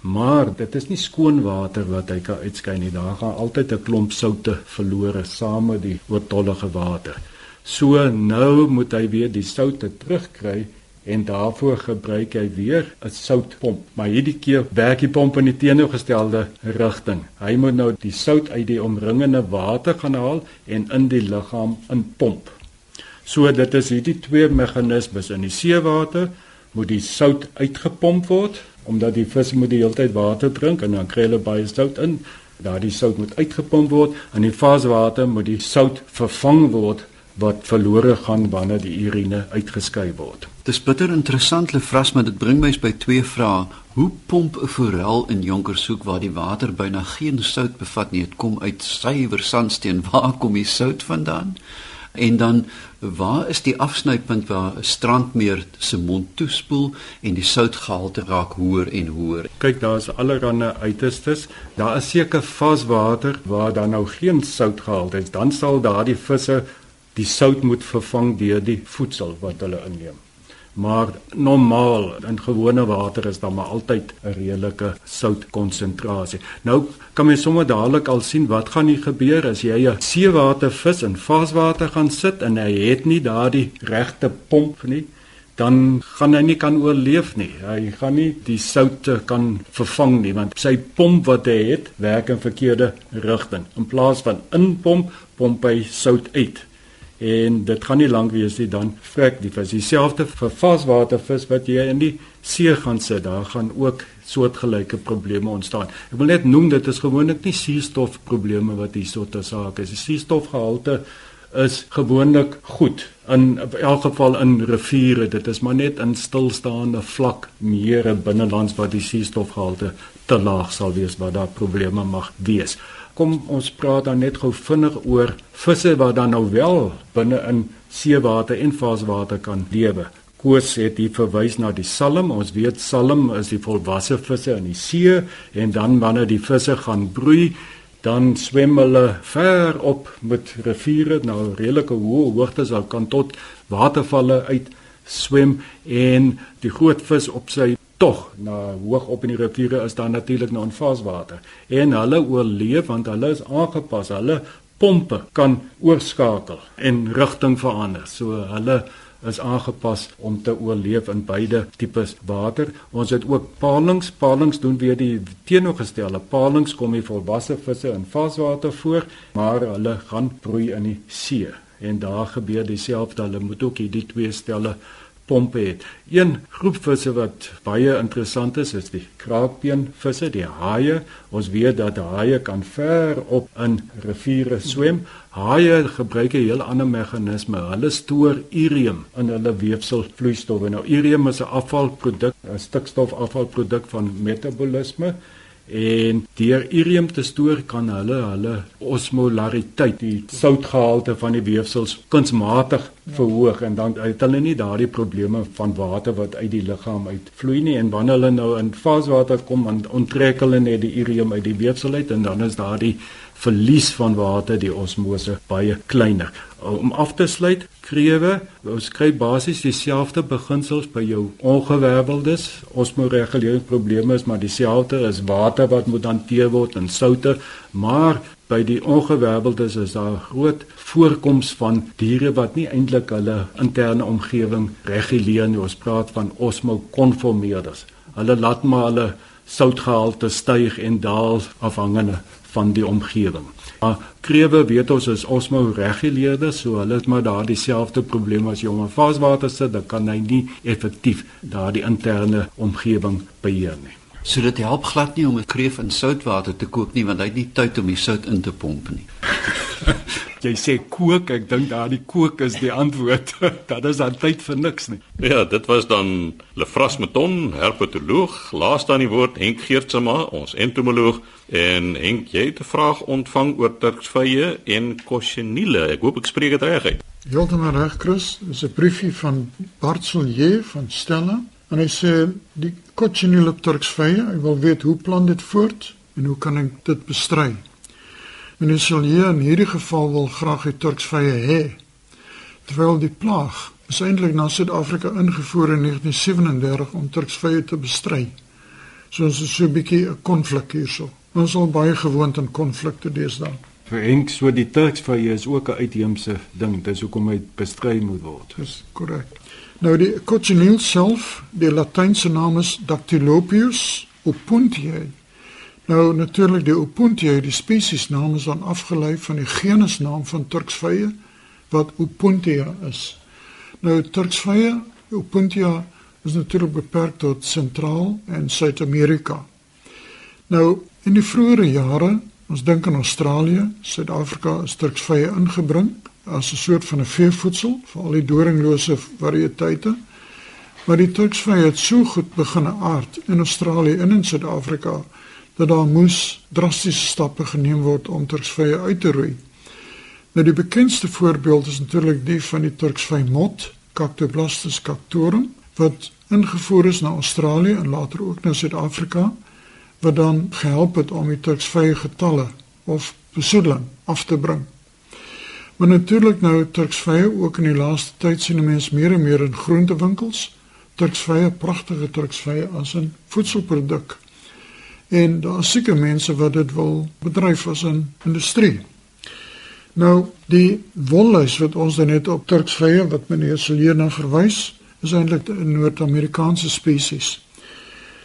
Maar 0.00 0.52
dit 0.56 0.76
is 0.76 0.88
nie 0.90 0.98
skoon 1.00 1.40
water 1.44 1.88
wat 1.88 2.12
hy 2.12 2.20
kan 2.24 2.44
uitskei 2.44 2.76
nie. 2.78 2.92
Daar 2.92 3.16
gaan 3.20 3.36
altyd 3.36 3.72
'n 3.72 3.82
klomp 3.84 4.12
soutte 4.12 4.58
verlore 4.64 5.24
saam 5.24 5.66
met 5.72 5.82
die 5.82 5.98
oortollige 6.08 6.68
water. 6.72 7.16
So 7.64 8.08
nou 8.08 8.68
moet 8.68 8.92
hy 8.92 9.08
weer 9.08 9.32
die 9.32 9.42
soutte 9.42 9.90
terugkry 9.96 10.66
en 11.12 11.24
daarvoor 11.24 11.78
gebruik 11.86 12.34
hy 12.38 12.46
weer 12.54 12.84
'n 13.04 13.10
soutpomp. 13.10 13.80
Maar 13.94 14.06
hierdie 14.06 14.38
keer 14.38 14.66
werk 14.70 14.98
die 14.98 15.08
pomp 15.08 15.36
in 15.36 15.44
die 15.44 15.56
teenoorgestelde 15.56 16.46
rigting. 16.62 17.24
Hy 17.38 17.56
moet 17.56 17.74
nou 17.74 17.94
die 17.98 18.12
sout 18.12 18.50
uit 18.50 18.66
die 18.66 18.82
omringende 18.82 19.42
water 19.48 19.94
gaan 19.98 20.14
haal 20.14 20.44
en 20.66 20.88
in 20.92 21.08
die 21.08 21.22
liggaam 21.22 21.78
inpomp. 21.88 22.50
So 23.24 23.52
dit 23.52 23.74
is 23.74 23.88
hierdie 23.88 24.18
twee 24.18 24.48
meganismes 24.48 25.30
in 25.30 25.40
die 25.40 25.50
seewater 25.50 26.30
moet 26.72 26.88
die 26.88 27.00
sout 27.00 27.48
uitgepomp 27.54 28.26
word 28.26 28.62
omdat 28.84 29.14
die 29.14 29.26
vis 29.26 29.52
moet 29.52 29.70
die 29.70 29.82
hele 29.82 29.94
tyd 29.94 30.12
water 30.12 30.52
drink 30.52 30.82
en 30.82 30.96
dan 30.96 31.06
kry 31.06 31.22
hulle 31.28 31.38
baie 31.38 31.66
sout 31.66 31.98
in. 31.98 32.18
Daardie 32.64 32.90
sout 32.90 33.18
moet 33.18 33.36
uitgepomp 33.36 33.90
word 33.90 34.16
en 34.32 34.42
in 34.42 34.50
die 34.50 34.58
varswater 34.62 35.28
moet 35.28 35.46
die 35.46 35.60
sout 35.60 36.02
vervang 36.06 36.70
word 36.74 37.04
wat 37.40 37.64
verlore 37.64 38.16
gaan 38.26 38.50
wanneer 38.50 38.82
die 38.82 38.96
urine 39.06 39.44
uitgeskei 39.54 40.10
word. 40.16 40.48
Dis 40.70 40.78
bitter 40.86 41.10
interessant 41.10 41.72
Lefras, 41.72 42.12
maar 42.12 42.24
dit 42.28 42.36
bring 42.38 42.60
my 42.62 42.68
by 42.78 42.92
twee 43.02 43.22
vrae. 43.26 43.64
Hoe 43.96 44.10
pomp 44.30 44.56
'n 44.56 44.68
forel 44.70 45.24
in 45.34 45.40
Jonkershoek 45.42 46.04
waar 46.04 46.20
die 46.20 46.30
water 46.30 46.70
byna 46.72 47.02
geen 47.02 47.42
sout 47.42 47.76
bevat 47.78 48.12
nie? 48.12 48.20
Dit 48.24 48.36
kom 48.36 48.60
uit 48.62 48.82
suiwer 48.82 49.42
sandsteen. 49.42 50.04
Waar 50.10 50.32
kom 50.38 50.52
die 50.52 50.64
sout 50.64 51.02
vandaan? 51.02 51.56
En 52.12 52.36
dan 52.36 52.66
waar 52.98 53.48
is 53.48 53.62
die 53.62 53.76
afsnypunt 53.80 54.46
waar 54.48 54.78
'n 54.78 54.84
strandmeer 54.84 55.66
se 55.78 55.98
mond 55.98 56.36
toespoel 56.36 56.94
en 57.20 57.34
die 57.34 57.44
soutgehalte 57.44 58.22
raak 58.26 58.52
hoër 58.52 58.92
en 58.92 59.06
hoër? 59.06 59.50
Kyk, 59.58 59.80
daar's 59.80 60.08
allerlei 60.14 60.72
uiterstes. 60.80 61.46
Daar 61.74 61.96
is 61.96 62.10
seker 62.10 62.42
vaswater 62.42 63.40
waar 63.42 63.72
daar 63.72 63.88
nou 63.88 64.06
geen 64.06 64.42
soutgehalte 64.42 65.18
is. 65.18 65.30
Dan 65.30 65.52
sal 65.52 65.80
daardie 65.80 66.16
visse 66.16 66.64
die 67.14 67.26
sout 67.26 67.62
moet 67.62 67.84
vervang 67.84 68.38
deur 68.38 68.64
die 68.64 68.82
voedsel 68.84 69.36
wat 69.40 69.60
hulle 69.60 69.82
inneem. 69.86 70.18
Maar 70.72 71.08
normaal 71.34 72.24
in 72.28 72.40
gewone 72.40 72.86
water 72.86 73.26
is 73.26 73.38
daar 73.38 73.52
maar 73.52 73.64
altyd 73.64 74.12
'n 74.22 74.32
redelike 74.32 74.94
soutkonsentrasie. 75.04 76.40
Nou 76.62 76.84
kan 77.12 77.26
mens 77.26 77.42
sommer 77.42 77.66
dadelik 77.66 78.08
al 78.08 78.20
sien 78.20 78.46
wat 78.46 78.68
gaan 78.68 78.86
nie 78.86 79.02
gebeur 79.02 79.48
as 79.48 79.60
jy 79.60 79.88
'n 79.88 80.00
seewatervis 80.00 81.02
in 81.02 81.16
varswater 81.16 81.88
gaan 81.88 82.10
sit 82.10 82.42
en 82.42 82.56
hy 82.56 82.72
het 82.88 83.04
nie 83.04 83.20
daardie 83.20 83.72
regte 83.80 84.30
pomp 84.48 84.82
nie 84.82 85.06
dan 85.60 86.00
gaan 86.16 86.34
hy 86.34 86.40
nie 86.42 86.56
kan 86.60 86.78
oorleef 86.80 87.34
nie. 87.36 87.50
Hy 87.60 87.92
gaan 88.00 88.16
nie 88.16 88.30
die 88.46 88.58
soutte 88.58 89.18
kan 89.28 89.60
vervang 89.76 90.20
nie 90.22 90.32
want 90.36 90.56
sy 90.60 90.76
pomp 90.96 91.28
wat 91.28 91.50
hy 91.50 91.58
het 91.74 91.90
werk 92.00 92.32
in 92.32 92.40
verkeerde 92.40 92.92
rigting. 93.10 93.66
In 93.76 93.88
plaas 93.90 94.24
van 94.26 94.40
inpomp, 94.56 95.12
pomp 95.36 95.64
hy 95.68 95.82
sout 95.84 96.30
uit 96.32 96.64
en 97.20 97.64
dit 97.68 97.84
gaan 97.84 98.00
nie 98.00 98.08
lank 98.08 98.32
wees 98.32 98.56
nie 98.58 98.68
dan 98.72 98.94
vrek 99.12 99.42
die 99.42 99.52
vis. 99.52 99.74
Dieselfde 99.74 100.24
vir 100.26 100.52
vaswatervis 100.56 101.46
wat 101.50 101.68
jy 101.68 101.84
in 101.92 101.98
die 102.00 102.14
see 102.40 102.72
gaan 102.74 103.00
sit. 103.00 103.26
Daar 103.26 103.44
gaan 103.44 103.72
ook 103.76 104.06
soortgelyke 104.24 104.96
probleme 104.96 105.50
ontstaan. 105.52 105.90
Ek 106.08 106.16
wil 106.16 106.32
net 106.32 106.46
noem 106.48 106.70
dit 106.72 106.86
is 106.88 107.02
gewoonlik 107.04 107.44
nie 107.44 107.56
suurstof 107.56 108.22
probleme 108.24 108.76
wat 108.78 108.96
hier 108.96 109.08
so 109.08 109.28
te 109.28 109.42
saak 109.44 109.82
is. 109.84 109.92
Die 109.92 110.00
suurstofgehalte 110.00 111.02
is 111.60 111.82
gewoonlik 111.92 112.56
goed 112.78 113.04
in 113.28 113.58
elk 113.58 114.06
geval 114.06 114.38
in 114.40 114.60
riviere. 114.64 115.28
Dit 115.28 115.50
is 115.50 115.60
maar 115.60 115.76
net 115.76 116.00
in 116.00 116.14
stilstaande 116.16 117.02
vlak 117.02 117.50
mere 117.58 118.14
binnelands 118.14 118.78
waar 118.78 118.88
die 118.88 119.04
suurstofgehalte 119.04 119.92
te 120.30 120.38
laag 120.38 120.72
sal 120.72 120.94
wees 120.96 121.18
waar 121.20 121.34
daar 121.36 121.52
probleme 121.52 122.04
mag 122.04 122.32
wees 122.36 122.78
kom 123.20 123.36
ons 123.52 123.66
praat 123.76 124.06
dan 124.08 124.22
net 124.24 124.38
gou 124.40 124.48
vinnig 124.56 124.94
oor 125.04 125.34
visse 125.62 125.92
wat 126.00 126.16
dan 126.16 126.32
nou 126.32 126.46
wel 126.54 126.86
binne 127.12 127.40
in 127.50 127.66
seewater 127.92 128.56
en 128.56 128.72
varswater 128.72 129.40
kan 129.44 129.66
lewe. 129.74 130.06
Koos 130.40 130.70
het 130.80 130.96
hier 130.96 131.12
verwys 131.12 131.58
na 131.60 131.68
die 131.76 131.84
salm. 131.84 132.30
Ons 132.32 132.54
weet 132.56 132.80
salm 132.80 133.26
is 133.36 133.50
die 133.52 133.60
volwasse 133.60 134.16
visse 134.24 134.54
in 134.56 134.70
die 134.70 134.78
see 134.78 135.18
en 135.52 135.74
dan 135.76 135.98
wanneer 136.00 136.30
die 136.30 136.40
visse 136.40 136.78
gaan 136.86 137.10
broei, 137.12 137.50
dan 138.00 138.32
swem 138.40 138.80
hulle 138.80 139.18
ver 139.34 139.76
op 139.84 140.08
met 140.24 140.54
riviere 140.64 141.20
na 141.20 141.34
nou, 141.34 141.50
redelike 141.58 141.92
hoë 141.92 142.32
hoogtes, 142.38 142.72
al 142.72 142.88
kan 142.88 143.10
tot 143.12 143.36
watervalle 143.68 144.46
uit 144.48 144.72
swem 145.04 145.58
en 145.84 146.32
die 146.64 146.72
groot 146.72 147.04
vis 147.04 147.28
op 147.28 147.52
sy 147.52 147.74
tog 148.00 148.30
na 148.40 148.56
hoog 148.80 149.06
op 149.12 149.24
in 149.26 149.34
die 149.34 149.40
riviere 149.40 149.82
is 149.84 149.94
daar 149.94 150.10
natuurlik 150.10 150.50
nou 150.54 150.64
in 150.64 150.72
varswater 150.72 151.40
en 151.68 151.92
hulle 151.92 152.20
oorleef 152.22 152.88
want 152.88 153.10
hulle 153.12 153.28
is 153.34 153.44
aangepas. 153.44 154.08
Hulle 154.14 154.40
pompe 154.80 155.20
kan 155.36 155.58
oorskakel 155.84 156.58
en 156.76 157.02
rigting 157.12 157.58
verander. 157.60 158.06
So 158.08 158.40
hulle 158.54 158.78
is 159.28 159.40
aangepas 159.44 160.06
om 160.16 160.38
te 160.42 160.54
oorleef 160.56 161.10
in 161.12 161.24
beide 161.28 161.66
tipes 161.76 162.14
water. 162.24 162.72
Ons 162.90 163.12
het 163.12 163.26
ook 163.28 163.50
palings. 163.60 164.08
Palings 164.10 164.62
doen 164.62 164.78
weer 164.80 164.96
die 164.96 165.20
teenoorgestelde. 165.44 166.22
Palings 166.32 166.74
kom 166.74 166.96
die 166.96 167.04
volwasse 167.04 167.58
visse 167.66 167.92
in 167.92 168.08
varswater 168.08 168.72
voor 168.72 169.04
maar 169.36 169.60
hulle 169.74 169.98
gaan 170.08 170.32
broei 170.40 170.70
in 170.72 170.88
die 170.88 170.96
see. 171.06 171.52
En 171.80 172.00
daar 172.00 172.32
gebeur 172.32 172.64
dieselfde. 172.66 173.28
Hulle 173.28 173.44
moet 173.44 173.62
ook 173.62 173.84
hierdie 173.84 174.06
twee 174.08 174.32
stelle 174.32 174.76
pompe 175.30 175.62
het. 175.62 175.86
Een 176.10 176.36
groep 176.58 176.76
visse 176.82 177.12
wat 177.14 177.48
baie 177.66 177.94
interessant 177.98 178.58
is, 178.58 178.74
is 178.74 178.90
die 178.90 179.04
kraakbeenvisse, 179.22 180.30
die 180.34 180.46
haie. 180.58 181.00
Ons 181.30 181.50
weet 181.54 181.78
dat 181.78 182.00
haie 182.16 182.40
kan 182.42 182.64
ver 182.66 183.22
op 183.30 183.48
in 183.66 183.78
riviere 184.04 184.58
swem. 184.64 185.04
Haie 185.36 185.84
gebruik 185.96 186.34
'n 186.34 186.46
heel 186.48 186.62
ander 186.62 186.86
meganisme. 186.86 187.58
Hulle 187.72 187.90
stoor 187.90 188.42
urium 188.50 189.04
in 189.16 189.28
hulle 189.28 189.52
weefselvloeistowwe. 189.56 190.68
Nou 190.68 190.84
urium 190.86 191.28
is 191.28 191.40
'n 191.40 191.52
afvalproduk, 191.60 192.34
'n 192.42 192.58
stikstofafvalproduk 192.58 193.86
van 193.86 194.10
metabolisme 194.22 195.14
en 195.70 196.24
deur 196.34 196.66
urium 196.74 197.06
te 197.12 197.22
stoor 197.22 197.62
kan 197.66 197.88
hulle 197.92 198.18
hulle 198.24 198.54
osmolariteit 198.78 200.00
die 200.00 200.24
soutgehalte 200.34 201.14
van 201.20 201.36
die 201.36 201.44
weefsels 201.46 201.98
kunsmatig 202.08 202.88
verhoog 203.16 203.62
en 203.66 203.74
dan 203.78 203.94
het 203.98 204.20
hulle 204.24 204.40
nie 204.42 204.54
daardie 204.58 204.88
probleme 204.90 205.44
van 205.58 205.74
water 205.74 206.14
wat 206.18 206.36
uit 206.36 206.50
die 206.50 206.62
liggaam 206.66 207.08
uitvloei 207.08 207.60
nie. 207.62 207.76
En 207.78 207.90
wanneer 207.90 208.18
hulle 208.18 208.30
nou 208.34 208.50
in 208.58 208.72
varswater 208.74 209.42
kom 209.48 209.64
dan 209.68 209.82
onttrek 209.90 210.42
hulle 210.44 210.60
net 210.60 210.82
die 210.84 210.94
urium 211.02 211.32
uit 211.32 211.44
die 211.44 211.56
weefsel 211.62 211.94
uit 211.94 212.10
en 212.10 212.22
dan 212.26 212.44
is 212.46 212.58
daardie 212.58 212.96
verlies 213.40 213.88
van 213.96 214.14
water 214.18 214.58
die 214.60 214.72
osmose 214.72 215.38
baie 215.48 215.78
kleiner. 215.88 216.32
Om 216.60 216.92
af 216.92 217.14
te 217.16 217.24
sluit, 217.30 217.64
krewe, 217.86 218.34
ons 218.68 218.90
kry 218.92 219.08
basies 219.16 219.62
dieselfde 219.64 220.22
beginsels 220.28 220.88
by 220.92 221.00
jou 221.08 221.30
ongewerveldes. 221.40 222.48
Osmoreguleringsprobleme 222.76 224.18
is 224.18 224.26
maar 224.28 224.42
dieselfde 224.42 225.00
as 225.08 225.22
water 225.28 225.70
wat 225.72 225.88
moet 225.88 226.04
hanteer 226.04 226.52
word 226.52 226.76
en 226.76 226.90
soutte, 226.92 227.38
maar 227.72 228.20
by 228.50 228.60
die 228.66 228.80
ongewerveldes 228.82 229.78
is 229.78 229.94
daar 229.96 230.18
groot 230.26 230.66
voorkoms 230.90 231.54
van 231.56 231.84
diere 232.02 232.34
wat 232.36 232.58
nie 232.58 232.66
eintlik 232.68 233.14
hulle 233.14 233.44
interne 233.62 234.04
omgewing 234.04 234.68
reguleer 234.90 235.48
nie. 235.48 235.62
Ons 235.62 235.78
praat 235.78 236.10
van 236.16 236.32
osmokonformeerders. 236.36 237.86
Hulle 238.18 238.36
laat 238.36 238.66
maar 238.66 238.90
hulle 238.90 239.08
soutgehalte 239.50 240.28
styg 240.28 240.76
en 240.82 241.00
daal 241.02 241.40
afhangende 241.64 242.20
van 242.50 242.72
die 242.72 242.86
omgewing. 242.86 243.46
Maar 243.80 243.96
krewe 244.20 244.64
weet 244.64 244.90
ons 244.90 245.06
is 245.06 245.24
osmoreguleerder, 245.24 246.52
so 246.52 246.78
hulle 246.78 246.94
het 246.94 247.06
maar 247.06 247.22
daar 247.22 247.46
dieselfde 247.46 248.02
probleem 248.02 248.48
as 248.48 248.60
jy 248.60 248.68
om 248.68 248.82
'n 248.82 248.88
varswater 248.88 249.50
sit, 249.50 249.72
dan 249.72 249.86
kan 249.86 250.08
hy 250.08 250.18
nie 250.18 250.48
effektief 250.62 251.24
daardie 251.40 251.82
interne 251.82 252.48
omgewing 252.54 253.22
beheer 253.40 253.78
nie. 253.82 253.96
So 254.22 254.40
dit 254.40 254.58
help 254.58 254.84
glad 254.84 255.16
nie 255.16 255.28
om 255.28 255.38
'n 255.38 255.44
kreef 255.44 255.78
in 255.78 255.90
soutwater 255.90 256.56
te 256.56 256.66
kook 256.66 256.92
nie 256.92 257.06
want 257.06 257.18
hy 257.18 257.24
het 257.24 257.34
nie 257.34 257.50
tyd 257.52 257.78
om 257.78 257.86
die 257.86 257.96
sout 257.96 258.26
in 258.26 258.40
te 258.40 258.52
pomp 258.52 258.90
nie. 258.90 259.06
jy 260.44 260.52
sê 260.58 260.76
kook, 260.92 261.30
ek 261.30 261.48
dink 261.50 261.68
daardie 261.70 262.00
kook 262.08 262.40
is 262.44 262.56
die 262.60 262.72
antwoord. 262.72 263.34
dat 263.70 263.84
is 263.88 264.00
dan 264.00 264.16
tyd 264.20 264.42
vir 264.44 264.58
niks 264.60 264.88
nie. 264.92 265.00
Ja, 265.22 265.44
dit 265.44 265.66
was 265.70 265.88
dan 265.90 266.34
Lefras 266.58 266.98
Meton, 267.02 267.52
herpetoloog, 267.58 268.38
laaste 268.56 268.94
aan 268.94 269.04
die 269.04 269.10
woord 269.10 269.38
Henk 269.40 269.62
Geertsma, 269.66 270.22
ons 270.36 270.54
entomoloog 270.54 271.20
en 271.52 271.94
Henk, 271.98 272.32
jy 272.34 272.50
het 272.50 272.60
'n 272.60 272.70
vraag 272.72 273.04
ontvang 273.06 273.56
oor 273.58 273.76
turksvye 273.78 274.58
en 274.64 274.96
kosjeniele. 275.04 275.88
Ek 275.94 276.00
hoop 276.00 276.18
ek 276.18 276.26
spreek 276.26 276.58
dit 276.58 276.62
reg 276.62 276.84
uit. 276.84 277.00
Heeltemal 277.28 277.74
reg, 277.76 277.96
Chris. 277.98 278.38
Dis 278.40 278.64
'n 278.64 278.72
briefie 278.72 279.12
van 279.12 279.50
Bart 279.78 280.04
Silje 280.04 280.62
van 280.62 280.86
Stella 280.88 281.42
en 281.70 281.78
hy 281.78 281.88
sê 281.88 282.32
die 282.52 282.74
cochineal 282.94 283.54
turksvye. 283.60 284.24
Hy 284.32 284.38
wil 284.40 284.58
weet 284.58 284.82
hoe 284.82 284.96
plant 284.96 285.26
dit 285.26 285.42
voort 285.42 285.94
en 286.16 286.24
hoe 286.24 286.38
kan 286.38 286.56
ek 286.56 286.84
dit 286.84 287.06
bestry? 287.06 287.56
Meneer 288.60 288.78
Silje 288.78 289.24
in 289.24 289.38
hierdie 289.40 289.66
geval 289.66 290.10
wil 290.12 290.26
graag 290.28 290.66
die 290.68 290.74
turksvye 290.76 291.36
hê. 291.48 291.60
Terwyl 292.68 292.98
die 293.00 293.08
plaag 293.08 293.56
is 293.88 294.02
eintlik 294.04 294.34
na 294.36 294.50
Suid-Afrika 294.52 295.14
ingevoer 295.16 295.72
in 295.78 295.86
1937 295.86 296.90
om 296.98 297.06
turksvye 297.08 297.62
te 297.64 297.78
bestry. 297.80 298.26
So 299.08 299.24
ons 299.24 299.40
is 299.40 299.54
so 299.54 299.64
'n 299.64 299.72
bietjie 299.72 300.10
'n 300.10 300.18
konflik 300.22 300.72
hierso. 300.72 301.08
Ons 301.32 301.50
is 301.50 301.56
al 301.56 301.70
baie 301.70 301.96
gewoond 301.96 302.38
aan 302.38 302.50
konflikte 302.50 303.10
deesdae. 303.12 303.56
Vir 303.84 304.02
enk 304.02 304.28
so 304.28 304.50
die 304.50 304.70
turksvye 304.70 305.32
is 305.32 305.46
ook 305.46 305.68
'n 305.68 305.80
uitheemse 305.80 306.36
ding. 306.52 306.84
Dis 306.84 307.00
hoekom 307.00 307.28
hy 307.28 307.40
bestry 307.54 308.00
moet 308.00 308.20
word. 308.20 308.54
Dis 308.56 308.84
korrek. 308.92 309.26
Nou 309.78 309.96
die 309.96 310.24
cochineal 310.24 310.78
self, 310.78 311.42
die 311.50 311.72
latynse 311.72 312.28
naam 312.28 312.58
is 312.58 312.78
Dactylopius 312.86 314.06
opuntiae. 314.22 315.06
Nou 315.90 316.12
natuurlik 316.14 316.62
die 316.68 316.76
opuntiae, 316.78 317.40
die 317.42 317.54
spesiesnaam 317.54 318.36
is 318.38 318.44
dan 318.46 318.62
afgelei 318.62 319.16
van 319.18 319.40
die 319.40 319.46
genusnaam 319.46 320.22
van 320.26 320.44
turksvye 320.46 321.08
wat 321.74 321.90
opuntia 321.98 322.68
is. 322.86 323.00
Nou 323.82 323.96
turksvye, 324.02 324.76
opuntia 325.10 325.72
is 326.22 326.36
natuurlik 326.38 326.72
beperk 326.76 327.16
tot 327.18 327.44
Sentraal 327.44 328.20
en 328.30 328.46
Suid-Amerika. 328.50 329.40
Nou 330.46 330.78
in 331.02 331.16
die 331.18 331.24
vroeë 331.26 331.66
jare, 331.72 332.12
ons 332.46 332.62
dink 332.62 332.86
aan 332.86 333.00
Australië, 333.00 333.66
Suid-Afrika 333.82 334.60
is 334.68 334.76
turksvye 334.78 335.26
ingebring 335.26 335.90
as 336.24 336.52
'n 336.52 336.56
soort 336.56 336.84
van 336.84 337.00
'n 337.00 337.12
veevoedsel 337.16 337.80
vir 337.86 338.02
al 338.02 338.10
die 338.10 338.24
doringlose 338.24 338.96
variëteite. 339.18 339.96
Maar 340.84 340.96
die 340.96 341.12
turksvye 341.12 341.64
het 341.64 341.78
so 341.78 342.04
goed 342.04 342.34
begin 342.34 342.66
aard 342.66 343.18
in 343.26 343.38
Australië 343.38 343.96
en 343.96 344.10
in 344.10 344.24
Suid-Afrika 344.24 345.02
dat 345.60 345.68
daar 345.68 345.86
moes 345.86 346.40
drastiese 346.48 347.06
stappe 347.06 347.44
geneem 347.44 347.82
word 347.84 348.08
om 348.08 348.26
turksvye 348.26 348.78
uit 348.80 349.00
te 349.00 349.12
roei. 349.12 349.34
Nou 350.32 350.44
die 350.46 350.56
bekendste 350.56 351.08
voorbeeld 351.08 351.66
is 351.66 351.80
natuurlik 351.82 352.24
die 352.26 352.40
van 352.44 352.64
die 352.64 352.76
turksvy 352.76 353.20
mot, 353.28 353.66
Cactoblastus 353.92 354.80
cactorum, 354.80 355.50
wat 355.76 356.10
ingevoer 356.30 356.86
is 356.86 357.00
na 357.00 357.08
Australië 357.08 357.74
en 357.76 357.88
later 357.88 358.22
ook 358.22 358.44
na 358.44 358.52
Suid-Afrika 358.52 359.32
wat 360.00 360.16
dan 360.16 360.46
gehelp 360.50 360.94
het 360.96 361.10
om 361.10 361.28
die 361.28 361.40
turksvye 361.40 361.94
getalle 361.94 362.46
of 362.84 363.14
besoedeling 363.36 363.84
af 364.04 364.24
te 364.24 364.38
bring. 364.38 364.62
Maar 365.76 365.88
natuurlik 365.88 366.40
nou 366.40 366.64
turksvye 366.70 367.28
ook 367.36 367.58
in 367.58 367.68
die 367.68 367.76
laaste 367.76 368.16
tyd 368.16 368.40
sien 368.40 368.64
mense 368.64 368.94
meer 368.94 369.12
en 369.12 369.22
meer 369.22 369.44
in 369.44 369.56
groentewinkels 369.56 370.46
turksvye 370.94 371.50
pragtige 371.50 372.10
turksvye 372.10 372.68
as 372.80 372.94
'n 372.94 373.12
voedselproduk. 373.28 374.16
En 375.10 375.40
daar 375.40 375.64
seker 375.64 375.96
mense 375.96 376.34
wat 376.34 376.52
dit 376.52 376.72
wil 376.72 377.08
bedryf 377.18 377.66
as 377.66 377.82
'n 377.84 378.14
industrie. 378.24 378.80
Nou 379.92 380.26
die 380.46 380.84
wolluis 380.92 381.58
wat 381.58 381.74
ons 381.74 381.96
dan 381.96 382.06
net 382.06 382.28
op 382.28 382.46
turksvye 382.46 383.08
wat 383.08 383.28
meneer 383.28 383.58
Silje 383.58 383.94
na 383.94 384.10
verwys 384.10 384.80
is 385.00 385.12
eintlik 385.12 385.48
'n 385.48 385.72
Noord-Amerikaanse 385.72 386.70
spesies. 386.70 387.40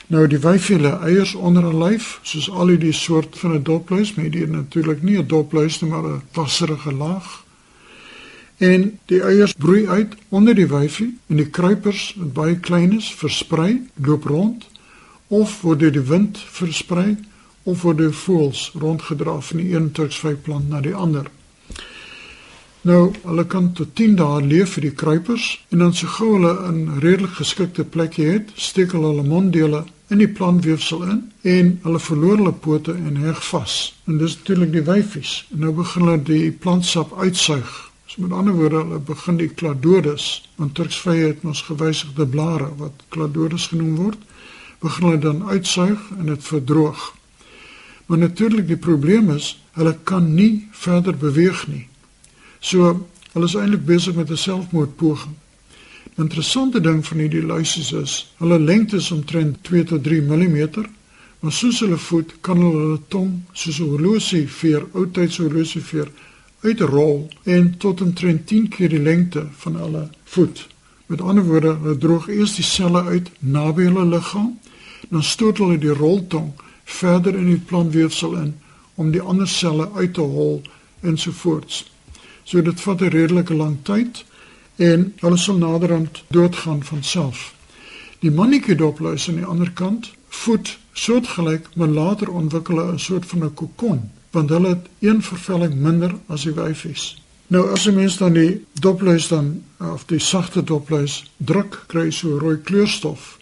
Nou 0.08 0.28
die 0.28 0.40
wyfie 0.40 0.78
lê 0.80 0.92
eiers 1.02 1.34
onder 1.34 1.64
'n 1.64 1.84
lyf, 1.84 2.20
soos 2.22 2.50
al 2.50 2.78
die 2.78 2.92
soort 2.92 3.38
van 3.40 3.54
'n 3.54 3.64
dopluis, 3.64 4.14
dit 4.14 4.36
is 4.36 4.48
natuurlik 4.48 5.02
nie 5.02 5.18
'n 5.18 5.28
dopluis 5.28 5.82
nie, 5.82 5.90
maar 5.90 6.04
'n 6.04 6.22
wasserige 6.34 6.94
laag. 6.94 7.44
En 8.58 9.00
die 9.06 9.22
eiers 9.22 9.54
broei 9.54 9.88
uit 9.88 10.16
onder 10.30 10.56
die 10.56 10.68
wyfie 10.68 11.18
en 11.28 11.36
die 11.36 11.50
kruipers 11.50 12.16
wat 12.18 12.34
baie 12.34 12.60
klein 12.60 12.98
is, 12.98 13.14
versprei, 13.14 13.88
loop 13.96 14.24
rond 14.24 14.66
of 15.28 15.62
word 15.62 15.80
deur 15.80 15.92
die 15.92 16.08
wind 16.10 16.38
versprei 16.38 17.16
of 17.64 17.82
word 17.82 17.98
deur 17.98 18.14
voëls 18.14 18.72
rondgedra 18.82 19.40
van 19.42 19.64
die 19.64 19.74
een 19.74 19.92
turksvyplant 19.92 20.70
na 20.70 20.82
die 20.82 20.96
ander. 20.96 21.30
Nou, 22.86 23.14
hulle 23.24 23.46
kan 23.50 23.72
tot 23.74 23.96
10 23.98 24.20
dae 24.20 24.42
leef 24.46 24.76
vir 24.76 24.84
die 24.86 24.98
kruipers 25.02 25.46
en 25.74 25.82
dan 25.82 25.94
so 25.98 26.08
gou 26.18 26.36
hulle 26.36 26.54
'n 26.72 27.00
redelik 27.02 27.40
geskikte 27.42 27.84
plekjie 27.84 28.28
het, 28.30 28.52
steek 28.56 28.92
hulle 28.92 29.08
hulle 29.08 29.24
monddele 29.26 29.86
in 30.14 30.22
die 30.22 30.30
plantweefsel 30.30 31.02
in 31.04 31.24
en 31.42 31.72
hulle 31.84 32.00
verloor 32.00 32.38
hulle 32.38 32.54
pote 32.68 32.94
en 32.94 33.18
heg 33.24 33.42
vas. 33.48 33.76
En 34.06 34.18
dis 34.18 34.38
natuurlik 34.38 34.72
die 34.72 34.86
wyfies. 34.86 35.46
En 35.54 35.60
nou 35.60 35.72
begin 35.74 36.06
hulle 36.06 36.22
die 36.24 36.52
plantsap 36.52 37.14
uitsuig. 37.18 37.72
So 38.06 38.22
met 38.22 38.32
ander 38.32 38.54
woorde, 38.54 38.84
hulle 38.84 39.00
begin 39.00 39.38
die 39.38 39.50
cladodes, 39.50 40.50
want 40.56 40.76
turksvye 40.78 41.28
het 41.32 41.44
ons 41.44 41.62
gewysigde 41.62 42.28
blare 42.28 42.70
wat 42.78 43.04
cladodes 43.10 43.68
genoem 43.68 43.96
word, 43.96 44.18
begin 44.80 45.08
hulle 45.08 45.20
dan 45.20 45.44
uitsuig 45.48 46.10
en 46.18 46.26
dit 46.26 46.44
verdroog. 46.44 47.14
Maar 48.06 48.18
natuurlik 48.18 48.68
die 48.68 48.78
probleem 48.78 49.30
is, 49.32 49.56
hulle 49.74 49.98
kan 50.04 50.34
nie 50.34 50.68
verder 50.72 51.18
beweeg 51.18 51.68
nie. 51.68 51.88
So 52.60 53.08
hulle 53.34 53.46
is 53.46 53.56
eintlik 53.56 53.86
besig 53.86 54.16
met 54.16 54.30
'n 54.30 54.38
selfmoordpoging. 54.38 55.34
Die 56.04 56.24
interessante 56.24 56.82
ding 56.82 57.06
van 57.06 57.18
hierdie 57.18 57.46
luisies 57.46 57.92
is, 57.92 58.34
hulle 58.38 58.60
lengte 58.60 58.96
is 58.96 59.12
omtrent 59.12 59.64
2 59.64 59.84
tot 59.84 60.04
3 60.04 60.22
mm, 60.22 60.86
maar 61.40 61.52
soos 61.52 61.80
hulle 61.80 61.98
voet 61.98 62.32
kan 62.42 62.58
hulle 62.58 62.78
hulle 62.78 63.02
tong 63.08 63.42
soos 63.52 63.80
'n 63.80 63.90
horlosieveer, 63.90 64.86
oudtydse 64.94 65.42
horlosieveer 65.42 66.12
uitrol 66.62 67.28
en 67.44 67.78
tot 67.78 68.02
omtrent 68.02 68.48
10 68.48 68.68
keer 68.68 68.90
die 68.90 69.00
lengte 69.00 69.48
van 69.52 69.76
hulle 69.76 70.10
voet. 70.24 70.75
Met 71.06 71.22
ander 71.22 71.44
woorde, 71.44 71.78
hulle 71.82 71.98
droog 71.98 72.28
eers 72.28 72.56
die 72.56 72.64
selle 72.66 73.04
uit 73.04 73.30
naby 73.40 73.84
hulle 73.84 74.06
liggaam, 74.06 74.60
dan 75.10 75.24
stoot 75.24 75.58
hulle 75.58 75.78
die 75.78 75.94
roltong 75.94 76.54
verder 76.84 77.36
in 77.38 77.50
die 77.52 77.62
plantweefsel 77.62 78.38
in 78.38 78.56
om 78.96 79.12
die 79.12 79.22
ander 79.22 79.48
selle 79.48 79.90
uit 79.94 80.14
te 80.14 80.22
hol 80.22 80.62
ensovoorts. 81.02 81.84
So 82.44 82.62
dit 82.62 82.82
vat 82.82 83.02
'n 83.02 83.14
redelike 83.18 83.54
lang 83.54 83.78
tyd 83.84 84.26
en 84.76 85.14
hulle 85.20 85.38
sal 85.38 85.58
naderhand 85.58 86.24
doodgaan 86.28 86.84
van 86.84 87.04
self. 87.04 87.54
Die 88.20 88.32
mannetjie 88.32 88.76
dopluis 88.76 89.30
aan 89.30 89.36
die 89.36 89.46
ander 89.46 89.72
kant 89.72 90.12
voed 90.28 90.78
soortgelyk, 90.94 91.68
maar 91.76 91.88
later 91.88 92.32
ontwikkel 92.32 92.78
hulle 92.78 92.94
'n 92.94 93.00
soort 93.00 93.26
van 93.26 93.44
'n 93.44 93.54
kokon, 93.54 94.12
want 94.32 94.50
hulle 94.50 94.68
het 94.68 94.88
een 95.00 95.22
vervelling 95.22 95.76
minder 95.76 96.16
as 96.28 96.44
die 96.44 96.54
wyfies. 96.54 97.25
Nou 97.48 97.72
as 97.72 97.86
'n 97.86 97.94
mens 97.94 98.18
dan 98.18 98.34
die 98.34 98.66
dopluis 98.74 99.28
dan 99.28 99.64
of 99.78 100.06
die 100.06 100.20
sagte 100.20 100.64
dopluis 100.64 101.32
druk, 101.38 101.84
kry 101.88 102.04
jy 102.04 102.12
so 102.12 102.38
rooi 102.38 102.58
kleurstof. 102.58 103.38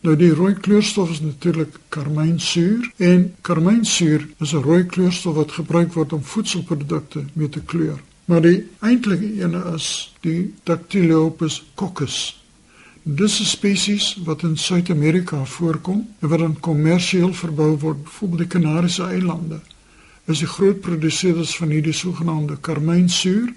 Nou 0.00 0.16
die 0.16 0.34
rooi 0.34 0.54
kleurstof 0.54 1.10
is 1.10 1.20
natuurlik 1.20 1.78
karmynsuur 1.88 2.90
en 2.96 3.34
karmynsuur 3.40 4.28
is 4.38 4.52
'n 4.52 4.62
rooi 4.62 4.84
kleurstof 4.86 5.34
wat 5.34 5.52
gebruik 5.52 5.92
word 5.92 6.12
om 6.12 6.24
voedselprodukte 6.24 7.24
mee 7.32 7.48
te 7.48 7.60
kleur. 7.60 8.00
Maar 8.24 8.40
die 8.40 8.68
eintlike 8.80 9.34
ene 9.42 9.62
is 9.74 10.14
die 10.20 10.54
Dactylopus 10.62 11.64
coccus. 11.74 12.42
Dis 13.02 13.40
'n 13.40 13.44
spesies 13.44 14.18
wat 14.24 14.42
in 14.42 14.56
Suid-Amerika 14.56 15.44
voorkom 15.44 16.08
en 16.18 16.28
wat 16.28 16.38
dan 16.38 16.60
kommersieel 16.60 17.34
verbou 17.34 17.78
word, 17.78 18.02
byvoorbeeld 18.02 18.38
die 18.38 18.48
Kanariese 18.48 19.02
eilande. 19.02 19.60
Is 20.30 20.38
die 20.38 20.46
groot 20.46 20.80
produseerders 20.80 21.56
van 21.56 21.68
hierdie 21.74 21.96
sogenaamde 21.96 22.56
karmynsuur 22.60 23.52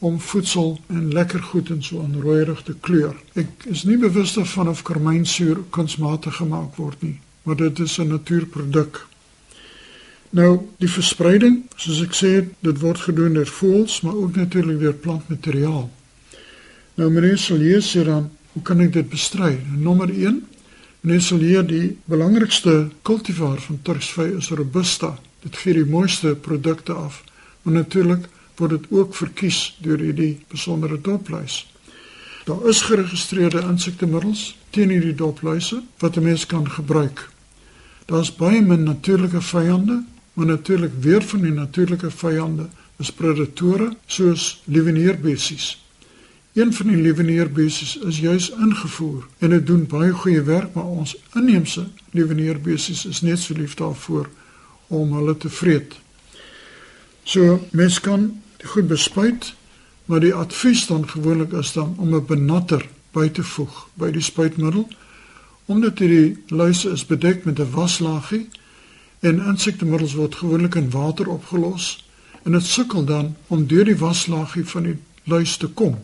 om 0.00 0.20
voedsel 0.20 0.78
en 0.86 1.12
lekker 1.12 1.42
goed 1.42 1.68
in 1.70 1.82
so 1.82 2.02
'n 2.02 2.20
rooierige 2.20 2.62
te 2.62 2.74
kleur. 2.80 3.16
Ek 3.34 3.48
is 3.64 3.84
nie 3.84 3.98
bewus 3.98 4.32
daarvan 4.34 4.68
of 4.68 4.82
karmynsuur 4.82 5.58
kunsmatig 5.70 6.36
gemaak 6.36 6.76
word 6.76 7.02
nie, 7.02 7.20
maar 7.42 7.56
dit 7.56 7.78
is 7.78 7.98
'n 7.98 8.08
natuurproduk. 8.08 9.06
Nou, 10.30 10.60
die 10.78 10.90
verspreiding, 10.90 11.62
soos 11.76 12.02
ek 12.02 12.12
sê, 12.14 12.48
dit 12.60 12.78
word 12.78 12.98
gedoen 12.98 13.32
deur 13.32 13.46
voëls, 13.46 14.00
maar 14.00 14.14
ook 14.14 14.36
natuurlik 14.36 14.78
deur 14.78 14.94
plantmateriaal. 14.94 15.90
Nou 16.94 17.10
meneer 17.10 17.38
Solier 17.38 17.82
sê 17.82 18.04
dan, 18.04 18.30
hoe 18.52 18.62
kan 18.62 18.80
ek 18.80 18.92
dit 18.92 19.08
bestry? 19.08 19.58
Nommer 19.76 20.10
1, 20.10 20.46
meneer 21.00 21.20
Solier, 21.20 21.66
die 21.66 21.96
belangrikste 22.04 22.90
kultivar 23.02 23.60
van 23.60 23.78
turksvy 23.82 24.36
is 24.36 24.50
Robusta. 24.50 25.18
Dit 25.40 25.56
gee 25.56 25.72
die 25.72 25.86
mooiste 25.86 26.34
produkte 26.34 26.92
af. 26.92 27.24
Maar 27.62 27.74
natuurlik 27.74 28.28
word 28.56 28.70
dit 28.70 28.86
ook 28.90 29.14
verkies 29.14 29.76
deur 29.80 29.98
hierdie 29.98 30.40
besondere 30.48 31.00
dopluis. 31.00 31.66
Daar 32.44 32.68
is 32.68 32.82
geregistreerde 32.82 33.60
insektemiddels 33.60 34.56
teen 34.70 34.88
hierdie 34.88 35.14
dopluise 35.14 35.82
wat 35.98 36.16
'n 36.16 36.22
mens 36.22 36.46
kan 36.46 36.70
gebruik. 36.70 37.28
Daar's 38.04 38.34
baie 38.36 38.60
min 38.60 38.82
natuurlike 38.82 39.40
vyande 39.40 40.02
Maar 40.32 40.46
natuurlik 40.46 40.92
weer 41.00 41.22
van 41.22 41.40
die 41.40 41.52
natuurlike 41.52 42.10
vyande 42.10 42.68
is 42.96 43.12
predatore 43.12 43.96
soos 44.06 44.62
lieveneerbessies. 44.64 45.84
Een 46.52 46.72
van 46.74 46.86
die 46.86 46.96
lieveneerbessies 46.96 47.98
is 47.98 48.18
juis 48.18 48.50
ingevoer 48.50 49.26
en 49.38 49.50
dit 49.50 49.66
doen 49.66 49.86
baie 49.86 50.12
goeie 50.12 50.42
werk, 50.42 50.74
maar 50.74 50.84
ons 50.84 51.16
inheemse 51.34 51.88
lieveneerbessies 52.10 53.04
is 53.06 53.20
net 53.20 53.38
so 53.38 53.54
lief 53.54 53.74
daarvoor 53.74 54.30
om 54.90 55.14
hulle 55.14 55.36
te 55.38 55.48
vreet. 55.48 55.94
So 57.22 57.60
mens 57.70 58.00
kan 58.02 58.42
goed 58.74 58.88
bespuit, 58.90 59.54
maar 60.04 60.20
die 60.20 60.34
advies 60.34 60.86
dan 60.90 61.08
gewoonlik 61.08 61.52
is 61.52 61.72
dan 61.72 61.94
om 61.98 62.14
'n 62.14 62.26
benatter 62.26 62.82
by 63.14 63.28
te 63.28 63.42
voeg 63.42 63.86
by 63.94 64.10
die 64.10 64.22
spuitmiddel 64.22 64.88
omdat 65.70 65.98
hierdie 66.02 66.38
luise 66.50 66.90
is 66.90 67.06
bedek 67.06 67.44
met 67.44 67.58
'n 67.58 67.70
waslaagie 67.70 68.48
en 69.20 69.42
insektemiddels 69.52 70.14
word 70.14 70.34
gewoonlik 70.34 70.74
in 70.74 70.90
water 70.90 71.28
opgelos 71.28 72.04
en 72.42 72.52
dit 72.52 72.64
sukkel 72.64 73.04
dan 73.04 73.36
om 73.46 73.66
deur 73.66 73.84
die 73.84 73.98
waslaagie 73.98 74.64
van 74.64 74.82
die 74.82 74.96
luis 75.24 75.56
te 75.56 75.68
kom. 75.68 75.98